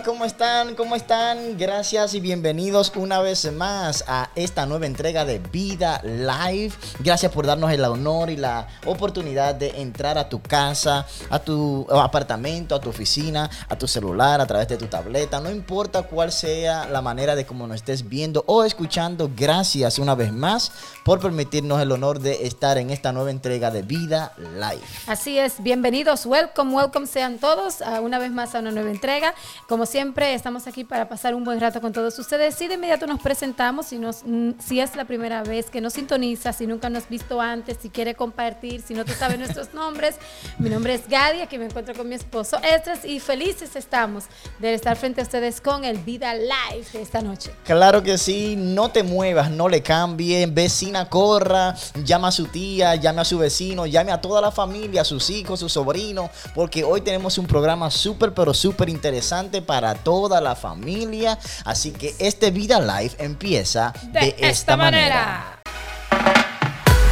¿cómo 0.00 0.24
están? 0.24 0.74
¿Cómo 0.74 0.96
están? 0.96 1.58
Gracias 1.58 2.14
y 2.14 2.20
bienvenidos 2.20 2.90
una 2.96 3.20
vez 3.20 3.52
más 3.52 4.02
a 4.08 4.30
esta 4.34 4.64
nueva 4.64 4.86
entrega 4.86 5.26
de 5.26 5.38
Vida 5.38 6.00
Live. 6.02 6.72
Gracias 7.00 7.30
por 7.30 7.46
darnos 7.46 7.70
el 7.70 7.84
honor 7.84 8.30
y 8.30 8.36
la 8.36 8.68
oportunidad 8.86 9.54
de 9.54 9.82
entrar 9.82 10.16
a 10.16 10.30
tu 10.30 10.40
casa, 10.40 11.06
a 11.28 11.38
tu 11.38 11.86
apartamento, 11.90 12.74
a 12.74 12.80
tu 12.80 12.88
oficina, 12.88 13.50
a 13.68 13.76
tu 13.76 13.86
celular, 13.86 14.40
a 14.40 14.46
través 14.46 14.68
de 14.68 14.78
tu 14.78 14.86
tableta. 14.86 15.40
No 15.40 15.50
importa 15.50 16.04
cuál 16.04 16.32
sea 16.32 16.86
la 16.86 17.02
manera 17.02 17.34
de 17.34 17.44
cómo 17.44 17.66
nos 17.66 17.76
estés 17.76 18.08
viendo 18.08 18.44
o 18.46 18.64
escuchando. 18.64 19.30
Gracias 19.36 19.98
una 19.98 20.14
vez 20.14 20.32
más 20.32 20.72
por 21.04 21.20
permitirnos 21.20 21.82
el 21.82 21.92
honor 21.92 22.18
de 22.18 22.46
estar 22.46 22.78
en 22.78 22.88
esta 22.90 23.12
nueva 23.12 23.30
entrega 23.30 23.70
de 23.70 23.82
Vida 23.82 24.32
Live. 24.38 24.82
Así 25.06 25.38
es, 25.38 25.62
bienvenidos, 25.62 26.24
welcome, 26.24 26.74
welcome 26.74 27.06
sean 27.06 27.38
todos 27.38 27.82
a 27.82 28.00
una 28.00 28.18
vez 28.18 28.30
más 28.30 28.54
a 28.54 28.60
una 28.60 28.70
nueva 28.70 28.88
entrega 28.88 29.02
entrega. 29.02 29.34
Como 29.82 29.90
siempre, 29.90 30.32
estamos 30.32 30.68
aquí 30.68 30.84
para 30.84 31.08
pasar 31.08 31.34
un 31.34 31.42
buen 31.42 31.58
rato 31.58 31.80
con 31.80 31.92
todos 31.92 32.16
ustedes. 32.16 32.60
Y 32.62 32.68
de 32.68 32.74
inmediato 32.74 33.04
nos 33.08 33.20
presentamos, 33.20 33.86
si, 33.86 33.98
nos, 33.98 34.22
mm, 34.24 34.50
si 34.64 34.78
es 34.78 34.94
la 34.94 35.06
primera 35.06 35.42
vez 35.42 35.70
que 35.70 35.80
nos 35.80 35.94
sintoniza, 35.94 36.52
si 36.52 36.68
nunca 36.68 36.88
nos 36.88 37.02
has 37.02 37.08
visto 37.08 37.40
antes, 37.40 37.78
si 37.82 37.90
quiere 37.90 38.14
compartir, 38.14 38.80
si 38.80 38.94
no 38.94 39.04
te 39.04 39.12
sabe 39.12 39.38
nuestros 39.38 39.74
nombres. 39.74 40.14
Mi 40.60 40.70
nombre 40.70 40.94
es 40.94 41.08
Gadi, 41.08 41.40
aquí 41.40 41.58
me 41.58 41.64
encuentro 41.64 41.96
con 41.96 42.08
mi 42.08 42.14
esposo 42.14 42.58
Estras 42.62 43.04
y 43.04 43.18
felices 43.18 43.74
estamos 43.74 44.26
de 44.60 44.72
estar 44.72 44.96
frente 44.96 45.20
a 45.20 45.24
ustedes 45.24 45.60
con 45.60 45.84
el 45.84 45.98
Vida 45.98 46.32
Live 46.32 46.86
de 46.92 47.02
esta 47.02 47.20
noche. 47.20 47.50
Claro 47.64 48.04
que 48.04 48.18
sí, 48.18 48.54
no 48.56 48.92
te 48.92 49.02
muevas, 49.02 49.50
no 49.50 49.68
le 49.68 49.82
cambien, 49.82 50.54
vecina 50.54 51.08
corra, 51.08 51.74
llama 52.04 52.28
a 52.28 52.30
su 52.30 52.46
tía, 52.46 52.94
llame 52.94 53.22
a 53.22 53.24
su 53.24 53.36
vecino, 53.36 53.86
llame 53.86 54.12
a 54.12 54.20
toda 54.20 54.40
la 54.40 54.52
familia, 54.52 55.00
a 55.00 55.04
sus 55.04 55.28
hijos, 55.28 55.58
sus 55.58 55.72
sobrinos, 55.72 56.30
porque 56.54 56.84
hoy 56.84 57.00
tenemos 57.00 57.36
un 57.36 57.48
programa 57.48 57.90
súper, 57.90 58.32
pero 58.32 58.54
súper 58.54 58.88
interesante 58.88 59.60
para 59.60 59.71
toda 60.02 60.40
la 60.40 60.54
familia. 60.54 61.38
Así 61.64 61.92
que 61.92 62.14
este 62.18 62.50
Vida 62.50 62.80
Live 62.80 63.14
empieza 63.18 63.92
de, 64.12 64.36
esta, 64.38 64.76
manera. 64.76 65.60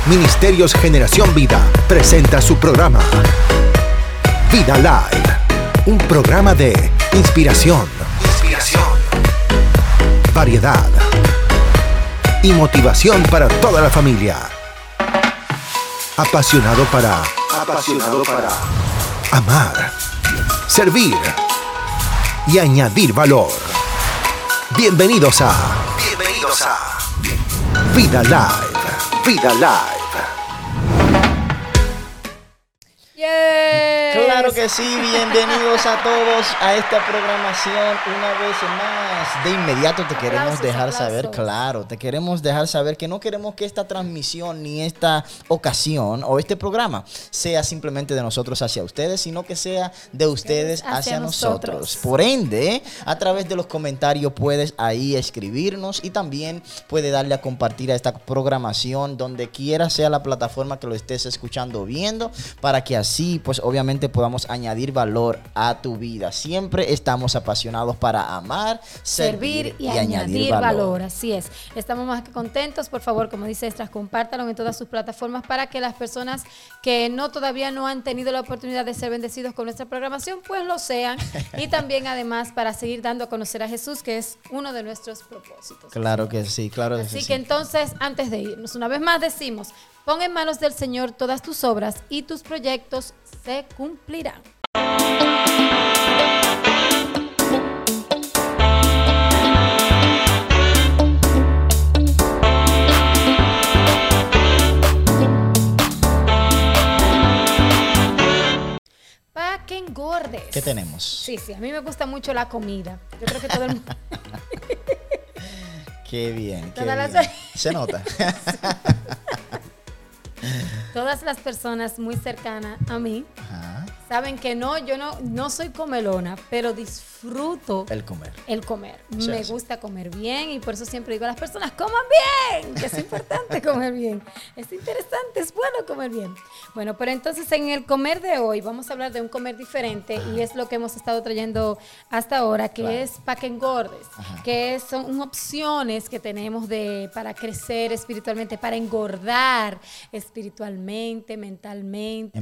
Ministerios 0.06 0.75
Generación 0.75 1.34
Vida 1.34 1.61
presenta 1.88 2.41
su 2.41 2.56
programa 2.56 3.00
Vida 4.53 4.77
Live, 4.77 5.36
un 5.86 5.98
programa 5.98 6.55
de 6.55 6.72
inspiración, 7.12 7.88
inspiración, 8.25 8.83
variedad 10.34 10.88
y 12.42 12.53
motivación 12.53 13.22
para 13.25 13.48
toda 13.61 13.81
la 13.81 13.91
familia. 13.91 14.36
Apasionado 16.16 16.84
para 16.86 17.22
apasionado 17.61 18.22
para 18.22 18.50
amar, 19.33 19.92
servir 20.69 21.16
y 22.53 22.59
añadir 22.59 23.12
valor. 23.12 23.48
Bienvenidos 24.77 25.41
a 25.41 25.53
Bienvenidos 26.05 26.62
a 26.62 26.98
Vida 27.95 28.23
Live. 28.23 29.25
Vida 29.25 29.55
Live. 29.55 30.00
Claro 34.41 34.55
que 34.55 34.71
sí, 34.71 34.83
bienvenidos 34.83 35.85
a 35.85 36.03
todos 36.03 36.47
a 36.63 36.75
esta 36.75 37.07
programación 37.07 37.95
una 38.07 38.31
vez 38.41 38.57
más. 38.63 39.45
De 39.45 39.51
inmediato 39.51 40.06
te 40.09 40.17
queremos 40.17 40.62
dejar 40.62 40.95
saber, 40.95 41.31
claro, 41.31 41.84
te 41.84 41.99
queremos 41.99 42.41
dejar 42.41 42.67
saber 42.67 42.97
que 42.97 43.06
no 43.06 43.21
queremos 43.21 43.55
que 43.55 43.67
esta 43.67 43.87
transmisión 43.87 44.62
ni 44.62 44.81
esta 44.81 45.27
ocasión 45.49 46.25
o 46.25 46.39
este 46.39 46.56
programa 46.56 47.05
sea 47.29 47.62
simplemente 47.62 48.15
de 48.15 48.23
nosotros 48.23 48.62
hacia 48.62 48.83
ustedes, 48.83 49.21
sino 49.21 49.43
que 49.43 49.56
sea 49.56 49.93
de 50.12 50.27
ustedes 50.27 50.83
hacia, 50.87 51.21
nosotros. 51.21 51.99
Por 52.03 52.23
ende, 52.23 52.83
a 53.05 53.19
través 53.19 53.47
de 53.47 53.56
los 53.56 53.67
comentarios 53.67 54.33
puedes 54.33 54.73
ahí 54.79 55.17
escribirnos 55.17 56.03
y 56.03 56.11
también 56.11 56.62
puede 56.87 57.11
darle 57.11 57.34
a 57.34 57.43
compartir 57.43 57.93
a 57.93 57.95
esta 57.95 58.15
programación 58.15 59.19
donde 59.19 59.50
quiera 59.50 59.91
sea 59.91 60.09
la 60.09 60.23
plataforma 60.23 60.81
que 60.81 60.87
lo 60.87 60.95
estés 60.95 61.27
escuchando 61.27 61.83
o 61.83 61.84
viendo 61.84 62.31
para 62.62 62.84
que 62.84 62.97
así 62.97 63.39
pues 63.45 63.61
obviamente 63.62 64.09
podamos 64.09 64.30
añadir 64.49 64.93
valor 64.93 65.39
a 65.55 65.81
tu 65.83 65.97
vida. 65.97 66.33
Siempre 66.33 66.93
estamos 66.93 67.37
apasionados 67.37 67.97
para 67.97 68.37
amar, 68.37 68.81
servir, 69.03 69.75
y, 69.79 69.89
añadir, 69.89 70.51
valor. 70.53 71.03
Así 71.03 71.33
es. 71.33 71.51
Estamos 71.75 72.07
más 72.07 72.23
que 72.23 72.31
contentos. 72.31 72.89
Por 72.89 73.01
favor, 73.01 73.29
como 73.29 73.47
dice 73.47 73.67
Estras, 73.67 73.91
compártanlo 73.91 74.49
en 74.49 74.55
todas 74.55 74.77
sus 74.77 74.89
plataformas 74.89 75.47
para 75.47 75.69
que 75.69 75.81
las 75.81 75.95
personas 75.95 76.45
que 76.83 77.09
no 77.09 77.31
todavía 77.31 77.71
no 77.71 77.87
han 77.87 78.03
tenido 78.03 78.33
la 78.33 78.41
oportunidad 78.41 78.85
de 78.85 78.95
ser 78.95 79.11
bendecidos 79.11 79.55
con 79.55 79.67
nuestra 79.67 79.87
programación, 79.87 80.41
pues 80.47 80.65
lo 80.65 80.79
sean. 80.79 81.19
y 81.59 81.69
también 81.69 82.07
además 82.07 82.53
para 82.53 82.73
seguir 82.73 83.03
dando 83.03 83.25
a 83.25 83.29
conocer 83.29 83.62
a 83.62 83.69
Jesús, 83.69 84.03
que 84.03 84.19
es 84.19 84.39
uno 84.51 84.73
de 84.73 84.83
nuestros 84.83 85.23
propósitos. 85.23 85.93
Claro 85.93 86.29
que 86.29 86.45
sí, 86.45 86.71
claro 86.71 86.97
que 86.97 87.05
sí. 87.07 87.19
Así 87.19 87.27
que 87.27 87.35
entonces, 87.35 87.93
antes 87.99 88.31
de 88.31 88.39
irnos, 88.39 88.75
una 88.75 88.89
vez 88.89 89.01
más 89.01 89.21
decimos, 89.21 89.69
Pon 90.05 90.23
en 90.23 90.33
manos 90.33 90.61
del 90.61 90.73
Señor 90.73 91.12
todas 91.12 91.43
tus 91.43 91.62
obras 91.62 91.97
y 92.09 92.23
tus 92.23 92.43
proyectos 92.43 93.12
se 93.45 93.65
cumplirán. 93.77 94.43
Pa' 109.33 109.65
que 109.67 109.79
engordes. 109.79 110.43
¿Qué 110.53 110.61
tenemos? 110.61 111.03
Sí, 111.03 111.39
sí, 111.39 111.55
a 111.55 111.59
mí 111.59 111.73
me 111.73 111.81
gusta 111.81 112.06
mucho 112.06 112.34
la 112.34 112.49
comida. 112.49 112.99
Yo 113.21 113.27
creo 113.27 113.41
que 113.41 113.49
todo 113.49 113.65
el 113.65 113.75
mundo... 113.75 113.97
Qué 116.11 116.33
bien, 116.33 116.73
qué 116.73 116.83
bien. 116.83 117.31
Se 117.55 117.71
nota. 117.71 118.03
Todas 121.00 121.22
las 121.22 121.38
personas 121.38 121.99
muy 121.99 122.15
cercanas 122.15 122.78
a 122.91 122.99
mí 122.99 123.25
saben 124.06 124.37
que 124.37 124.55
no, 124.55 124.77
yo 124.77 124.99
no, 124.99 125.19
no 125.22 125.49
soy 125.49 125.71
comelona, 125.71 126.37
pero 126.50 126.75
disfruto 126.75 127.09
el 127.91 128.04
comer. 128.04 128.32
El 128.47 128.64
comer. 128.64 129.00
Me 129.10 129.42
gusta 129.44 129.81
comer 129.81 130.10
bien 130.10 130.50
y 130.50 130.58
por 130.58 130.75
eso 130.75 130.84
siempre 130.84 131.14
digo 131.14 131.25
a 131.25 131.28
las 131.28 131.38
personas, 131.38 131.72
coman 131.72 132.04
bien, 132.60 132.75
que 132.75 132.86
es 132.86 132.98
importante 132.98 133.60
comer 133.66 133.92
bien. 133.92 134.22
Es 134.56 134.72
interesante, 134.72 135.41
es 135.41 135.53
bueno 135.53 135.78
comer 135.86 136.10
bien. 136.10 136.34
Bueno, 136.75 136.97
pero 136.97 137.10
entonces 137.10 137.50
en 137.53 137.69
el 137.69 137.84
comer 137.84 138.20
de 138.20 138.38
hoy 138.38 138.60
vamos 138.60 138.91
a 138.91 138.92
hablar 138.92 139.12
de 139.12 139.20
un 139.20 139.28
comer 139.28 139.56
diferente 139.56 140.20
y 140.34 140.41
es 140.41 140.54
lo 140.54 140.69
que 140.69 140.76
hemos 140.76 140.97
estado 140.97 141.22
trayendo 141.22 141.78
hasta 142.08 142.38
ahora, 142.38 142.69
que 142.69 143.03
es 143.03 143.12
para 143.25 143.41
que 143.41 143.47
engordes, 143.47 144.06
que 144.44 144.81
son 144.81 145.20
opciones 145.20 146.08
que 146.08 146.20
tenemos 146.20 146.69
de, 146.69 147.10
para 147.12 147.34
crecer 147.34 147.92
espiritualmente, 147.92 148.58
para 148.58 148.76
engordar 148.76 149.78
espiritualmente, 150.12 151.37
mentalmente, 151.37 152.38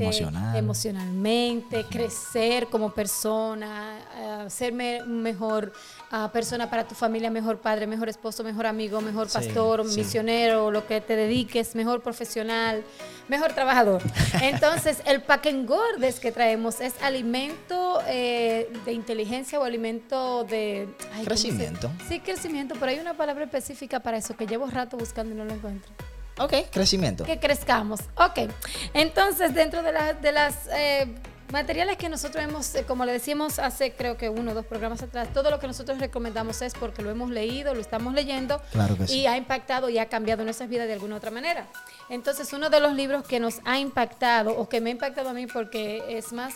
emocionalmente 0.54 1.84
crecer 1.90 2.66
como 2.68 2.92
persona, 2.92 4.44
uh, 4.44 4.50
ser 4.50 4.67
mejor 4.72 5.72
ah, 6.10 6.30
persona 6.32 6.70
para 6.70 6.86
tu 6.86 6.94
familia, 6.94 7.30
mejor 7.30 7.58
padre, 7.58 7.86
mejor 7.86 8.08
esposo, 8.08 8.44
mejor 8.44 8.66
amigo, 8.66 9.00
mejor 9.00 9.28
pastor, 9.30 9.84
misionero, 9.84 10.70
lo 10.70 10.86
que 10.86 11.00
te 11.00 11.16
dediques, 11.16 11.74
mejor 11.74 12.02
profesional, 12.02 12.84
mejor 13.28 13.52
trabajador. 13.52 14.02
Entonces, 14.42 15.02
el 15.06 15.22
engordes 15.44 16.20
que 16.20 16.32
traemos 16.32 16.80
es 16.80 16.94
alimento 17.02 18.00
eh, 18.06 18.70
de 18.84 18.92
inteligencia 18.92 19.58
o 19.60 19.64
alimento 19.64 20.44
de... 20.44 20.88
crecimiento. 21.24 21.90
Sí, 22.08 22.20
crecimiento, 22.20 22.74
pero 22.78 22.92
hay 22.92 22.98
una 22.98 23.14
palabra 23.14 23.44
específica 23.44 24.00
para 24.00 24.18
eso 24.18 24.36
que 24.36 24.46
llevo 24.46 24.66
rato 24.66 24.96
buscando 24.96 25.34
y 25.34 25.38
no 25.38 25.44
lo 25.44 25.54
encuentro. 25.54 25.90
Ok, 26.38 26.70
crecimiento. 26.70 27.24
Que 27.24 27.38
crezcamos. 27.38 28.00
Ok. 28.14 28.50
Entonces, 28.94 29.54
dentro 29.54 29.82
de, 29.82 29.92
de 30.20 30.32
las 30.32 30.68
eh, 30.72 31.12
Materiales 31.52 31.96
que 31.96 32.10
nosotros 32.10 32.44
hemos, 32.44 32.74
eh, 32.74 32.84
como 32.86 33.06
le 33.06 33.12
decíamos 33.12 33.58
hace 33.58 33.92
creo 33.92 34.18
que 34.18 34.28
uno 34.28 34.50
o 34.50 34.54
dos 34.54 34.66
programas 34.66 35.02
atrás, 35.02 35.32
todo 35.32 35.50
lo 35.50 35.58
que 35.58 35.66
nosotros 35.66 35.98
recomendamos 35.98 36.60
es 36.60 36.74
porque 36.74 37.00
lo 37.00 37.10
hemos 37.10 37.30
leído, 37.30 37.74
lo 37.74 37.80
estamos 37.80 38.12
leyendo 38.12 38.60
y 39.08 39.26
ha 39.26 39.36
impactado 39.36 39.88
y 39.88 39.98
ha 39.98 40.10
cambiado 40.10 40.44
nuestras 40.44 40.68
vidas 40.68 40.86
de 40.86 40.92
alguna 40.92 41.16
otra 41.16 41.30
manera. 41.30 41.66
Entonces, 42.10 42.52
uno 42.52 42.68
de 42.68 42.80
los 42.80 42.92
libros 42.92 43.26
que 43.26 43.40
nos 43.40 43.60
ha 43.64 43.78
impactado 43.78 44.56
o 44.58 44.68
que 44.68 44.82
me 44.82 44.90
ha 44.90 44.92
impactado 44.92 45.30
a 45.30 45.32
mí 45.32 45.46
porque 45.46 46.04
es 46.08 46.32
más 46.34 46.54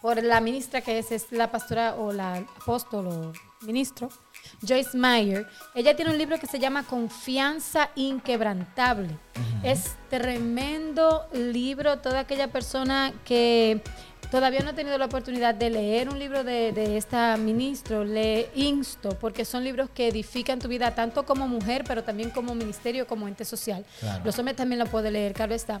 por 0.00 0.22
la 0.22 0.40
ministra 0.40 0.80
que 0.80 0.98
es, 0.98 1.10
es 1.10 1.32
la 1.32 1.50
pastora 1.50 1.96
o 1.96 2.12
la 2.12 2.36
apóstol 2.36 3.06
o 3.08 3.32
ministro, 3.62 4.10
Joyce 4.66 4.96
Meyer, 4.96 5.46
ella 5.74 5.96
tiene 5.96 6.10
un 6.10 6.18
libro 6.18 6.38
que 6.38 6.46
se 6.46 6.58
llama 6.58 6.82
Confianza 6.84 7.90
Inquebrantable. 7.94 9.16
Es 9.62 9.96
tremendo 10.10 11.26
libro, 11.32 11.98
toda 11.98 12.20
aquella 12.20 12.48
persona 12.48 13.12
que 13.24 13.82
todavía 14.30 14.60
no 14.60 14.70
ha 14.70 14.74
tenido 14.74 14.98
la 14.98 15.04
oportunidad 15.06 15.54
de 15.54 15.70
leer 15.70 16.08
un 16.08 16.18
libro 16.18 16.44
de, 16.44 16.96
esta 16.96 17.36
ministro, 17.36 18.04
le 18.04 18.48
insto, 18.54 19.10
porque 19.20 19.44
son 19.44 19.64
libros 19.64 19.88
que 19.90 20.08
edifican 20.08 20.58
tu 20.58 20.68
vida 20.68 20.94
tanto 20.94 21.24
como 21.24 21.46
mujer, 21.46 21.84
pero 21.86 22.02
también 22.02 22.30
como 22.30 22.54
ministerio, 22.54 23.06
como 23.06 23.28
ente 23.28 23.44
social. 23.44 23.84
Los 24.24 24.38
hombres 24.38 24.56
también 24.56 24.78
lo 24.78 24.86
pueden 24.86 25.12
leer, 25.12 25.34
claro 25.34 25.54
está. 25.54 25.80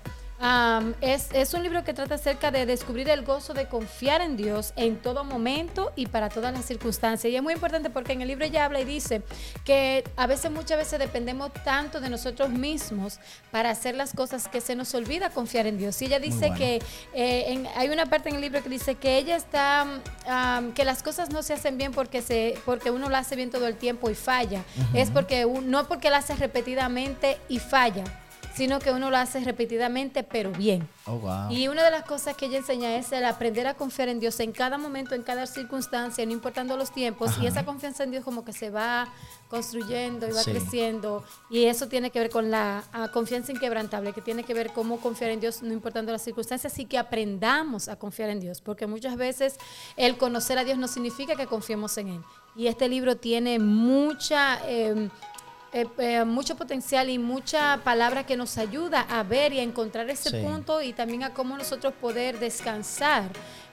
Es, 1.00 1.28
es, 1.32 1.54
un 1.54 1.62
libro 1.62 1.84
que 1.84 1.94
trata 1.94 2.16
acerca 2.16 2.50
de 2.50 2.66
descubrir 2.66 3.08
el 3.08 3.24
gozo 3.24 3.54
de 3.54 3.66
confiar 3.66 4.20
en 4.20 4.36
Dios 4.36 4.72
en 4.76 4.96
todo 4.96 5.24
momento 5.24 5.92
y 5.96 6.06
para 6.06 6.28
todas 6.28 6.52
las 6.52 6.64
circunstancias. 6.64 7.32
Y 7.32 7.36
es 7.36 7.42
muy 7.42 7.54
importante 7.54 7.88
porque 7.88 8.12
en 8.12 8.20
el 8.20 8.28
libro 8.28 8.44
ella 8.44 8.64
habla 8.64 8.80
y 8.80 8.84
dice 8.84 9.22
que 9.64 10.04
a 10.16 10.26
veces, 10.26 10.50
muchas 10.50 10.76
veces 10.76 10.98
dependemos 10.98 11.52
tanto 11.64 12.00
de 12.00 12.10
nosotros 12.10 12.50
mismos 12.50 13.20
para 13.50 13.70
hacer 13.70 13.94
las 13.94 14.12
cosas 14.12 14.48
que 14.48 14.60
se 14.60 14.74
nos 14.74 14.94
olvida 14.94 15.30
confiar 15.30 15.66
en 15.66 15.78
Dios. 15.78 16.00
Y 16.02 16.06
ella 16.06 16.18
dice 16.18 16.52
que 16.56 16.82
eh, 17.14 17.64
hay 17.76 17.88
una 17.88 18.06
parte 18.06 18.28
en 18.28 18.34
el 18.34 18.40
libro 18.40 18.62
que 18.62 18.68
dice 18.68 18.96
que 18.96 19.16
ella 19.16 19.36
está, 19.36 19.86
que 20.74 20.84
las 20.84 21.02
cosas 21.02 21.30
no 21.30 21.42
se 21.42 21.54
hacen 21.54 21.78
bien 21.78 21.92
porque, 21.92 22.22
se, 22.22 22.58
porque 22.64 22.90
uno 22.90 23.08
lo 23.08 23.16
hace 23.16 23.36
bien 23.36 23.50
todo 23.50 23.66
el 23.66 23.76
tiempo 23.76 24.10
y 24.10 24.14
falla. 24.14 24.62
Es 24.92 25.10
porque 25.10 25.46
no 25.62 25.86
porque 25.86 26.10
lo 26.10 26.16
hace 26.16 26.34
repetidamente 26.34 27.38
y 27.48 27.60
falla 27.60 28.04
sino 28.54 28.78
que 28.78 28.92
uno 28.92 29.10
lo 29.10 29.16
hace 29.16 29.40
repetidamente, 29.40 30.22
pero 30.22 30.52
bien. 30.52 30.88
Oh, 31.06 31.20
y 31.50 31.68
una 31.68 31.84
de 31.84 31.90
las 31.90 32.04
cosas 32.04 32.36
que 32.36 32.46
ella 32.46 32.58
enseña 32.58 32.96
es 32.96 33.10
el 33.12 33.24
aprender 33.24 33.66
a 33.66 33.74
confiar 33.74 34.08
en 34.08 34.20
Dios 34.20 34.38
en 34.40 34.52
cada 34.52 34.78
momento, 34.78 35.14
en 35.14 35.22
cada 35.22 35.46
circunstancia, 35.46 36.24
no 36.24 36.32
importando 36.32 36.76
los 36.76 36.92
tiempos. 36.92 37.32
Y 37.40 37.46
esa 37.46 37.64
confianza 37.64 38.04
en 38.04 38.12
Dios 38.12 38.24
como 38.24 38.44
que 38.44 38.52
se 38.52 38.70
va 38.70 39.08
construyendo 39.48 40.28
y 40.28 40.32
va 40.32 40.44
creciendo. 40.44 41.24
Y 41.50 41.64
eso 41.64 41.88
tiene 41.88 42.10
que 42.10 42.20
ver 42.20 42.30
con 42.30 42.50
la 42.50 42.84
confianza 43.12 43.50
inquebrantable, 43.50 44.12
que 44.12 44.22
tiene 44.22 44.44
que 44.44 44.54
ver 44.54 44.72
cómo 44.72 45.00
confiar 45.00 45.30
en 45.30 45.40
Dios 45.40 45.62
no 45.62 45.72
importando 45.72 46.12
las 46.12 46.22
circunstancias 46.22 46.78
y 46.78 46.86
que 46.86 46.96
aprendamos 46.96 47.88
a 47.88 47.96
confiar 47.96 48.30
en 48.30 48.40
Dios. 48.40 48.60
Porque 48.60 48.86
muchas 48.86 49.16
veces 49.16 49.56
el 49.96 50.16
conocer 50.16 50.58
a 50.58 50.64
Dios 50.64 50.78
no 50.78 50.86
significa 50.86 51.34
que 51.34 51.46
confiemos 51.46 51.98
en 51.98 52.08
Él. 52.08 52.20
Y 52.56 52.68
este 52.68 52.88
libro 52.88 53.16
tiene 53.16 53.58
mucha... 53.58 54.60
Em, 54.68 55.10
eh, 55.74 55.88
eh, 55.98 56.24
mucho 56.24 56.54
potencial 56.54 57.10
y 57.10 57.18
mucha 57.18 57.80
palabra 57.82 58.24
que 58.24 58.36
nos 58.36 58.58
ayuda 58.58 59.00
a 59.00 59.24
ver 59.24 59.52
y 59.52 59.58
a 59.58 59.62
encontrar 59.64 60.08
ese 60.08 60.30
punto 60.40 60.80
y 60.80 60.92
también 60.92 61.24
a 61.24 61.34
cómo 61.34 61.58
nosotros 61.58 61.92
poder 62.00 62.38
descansar 62.38 63.24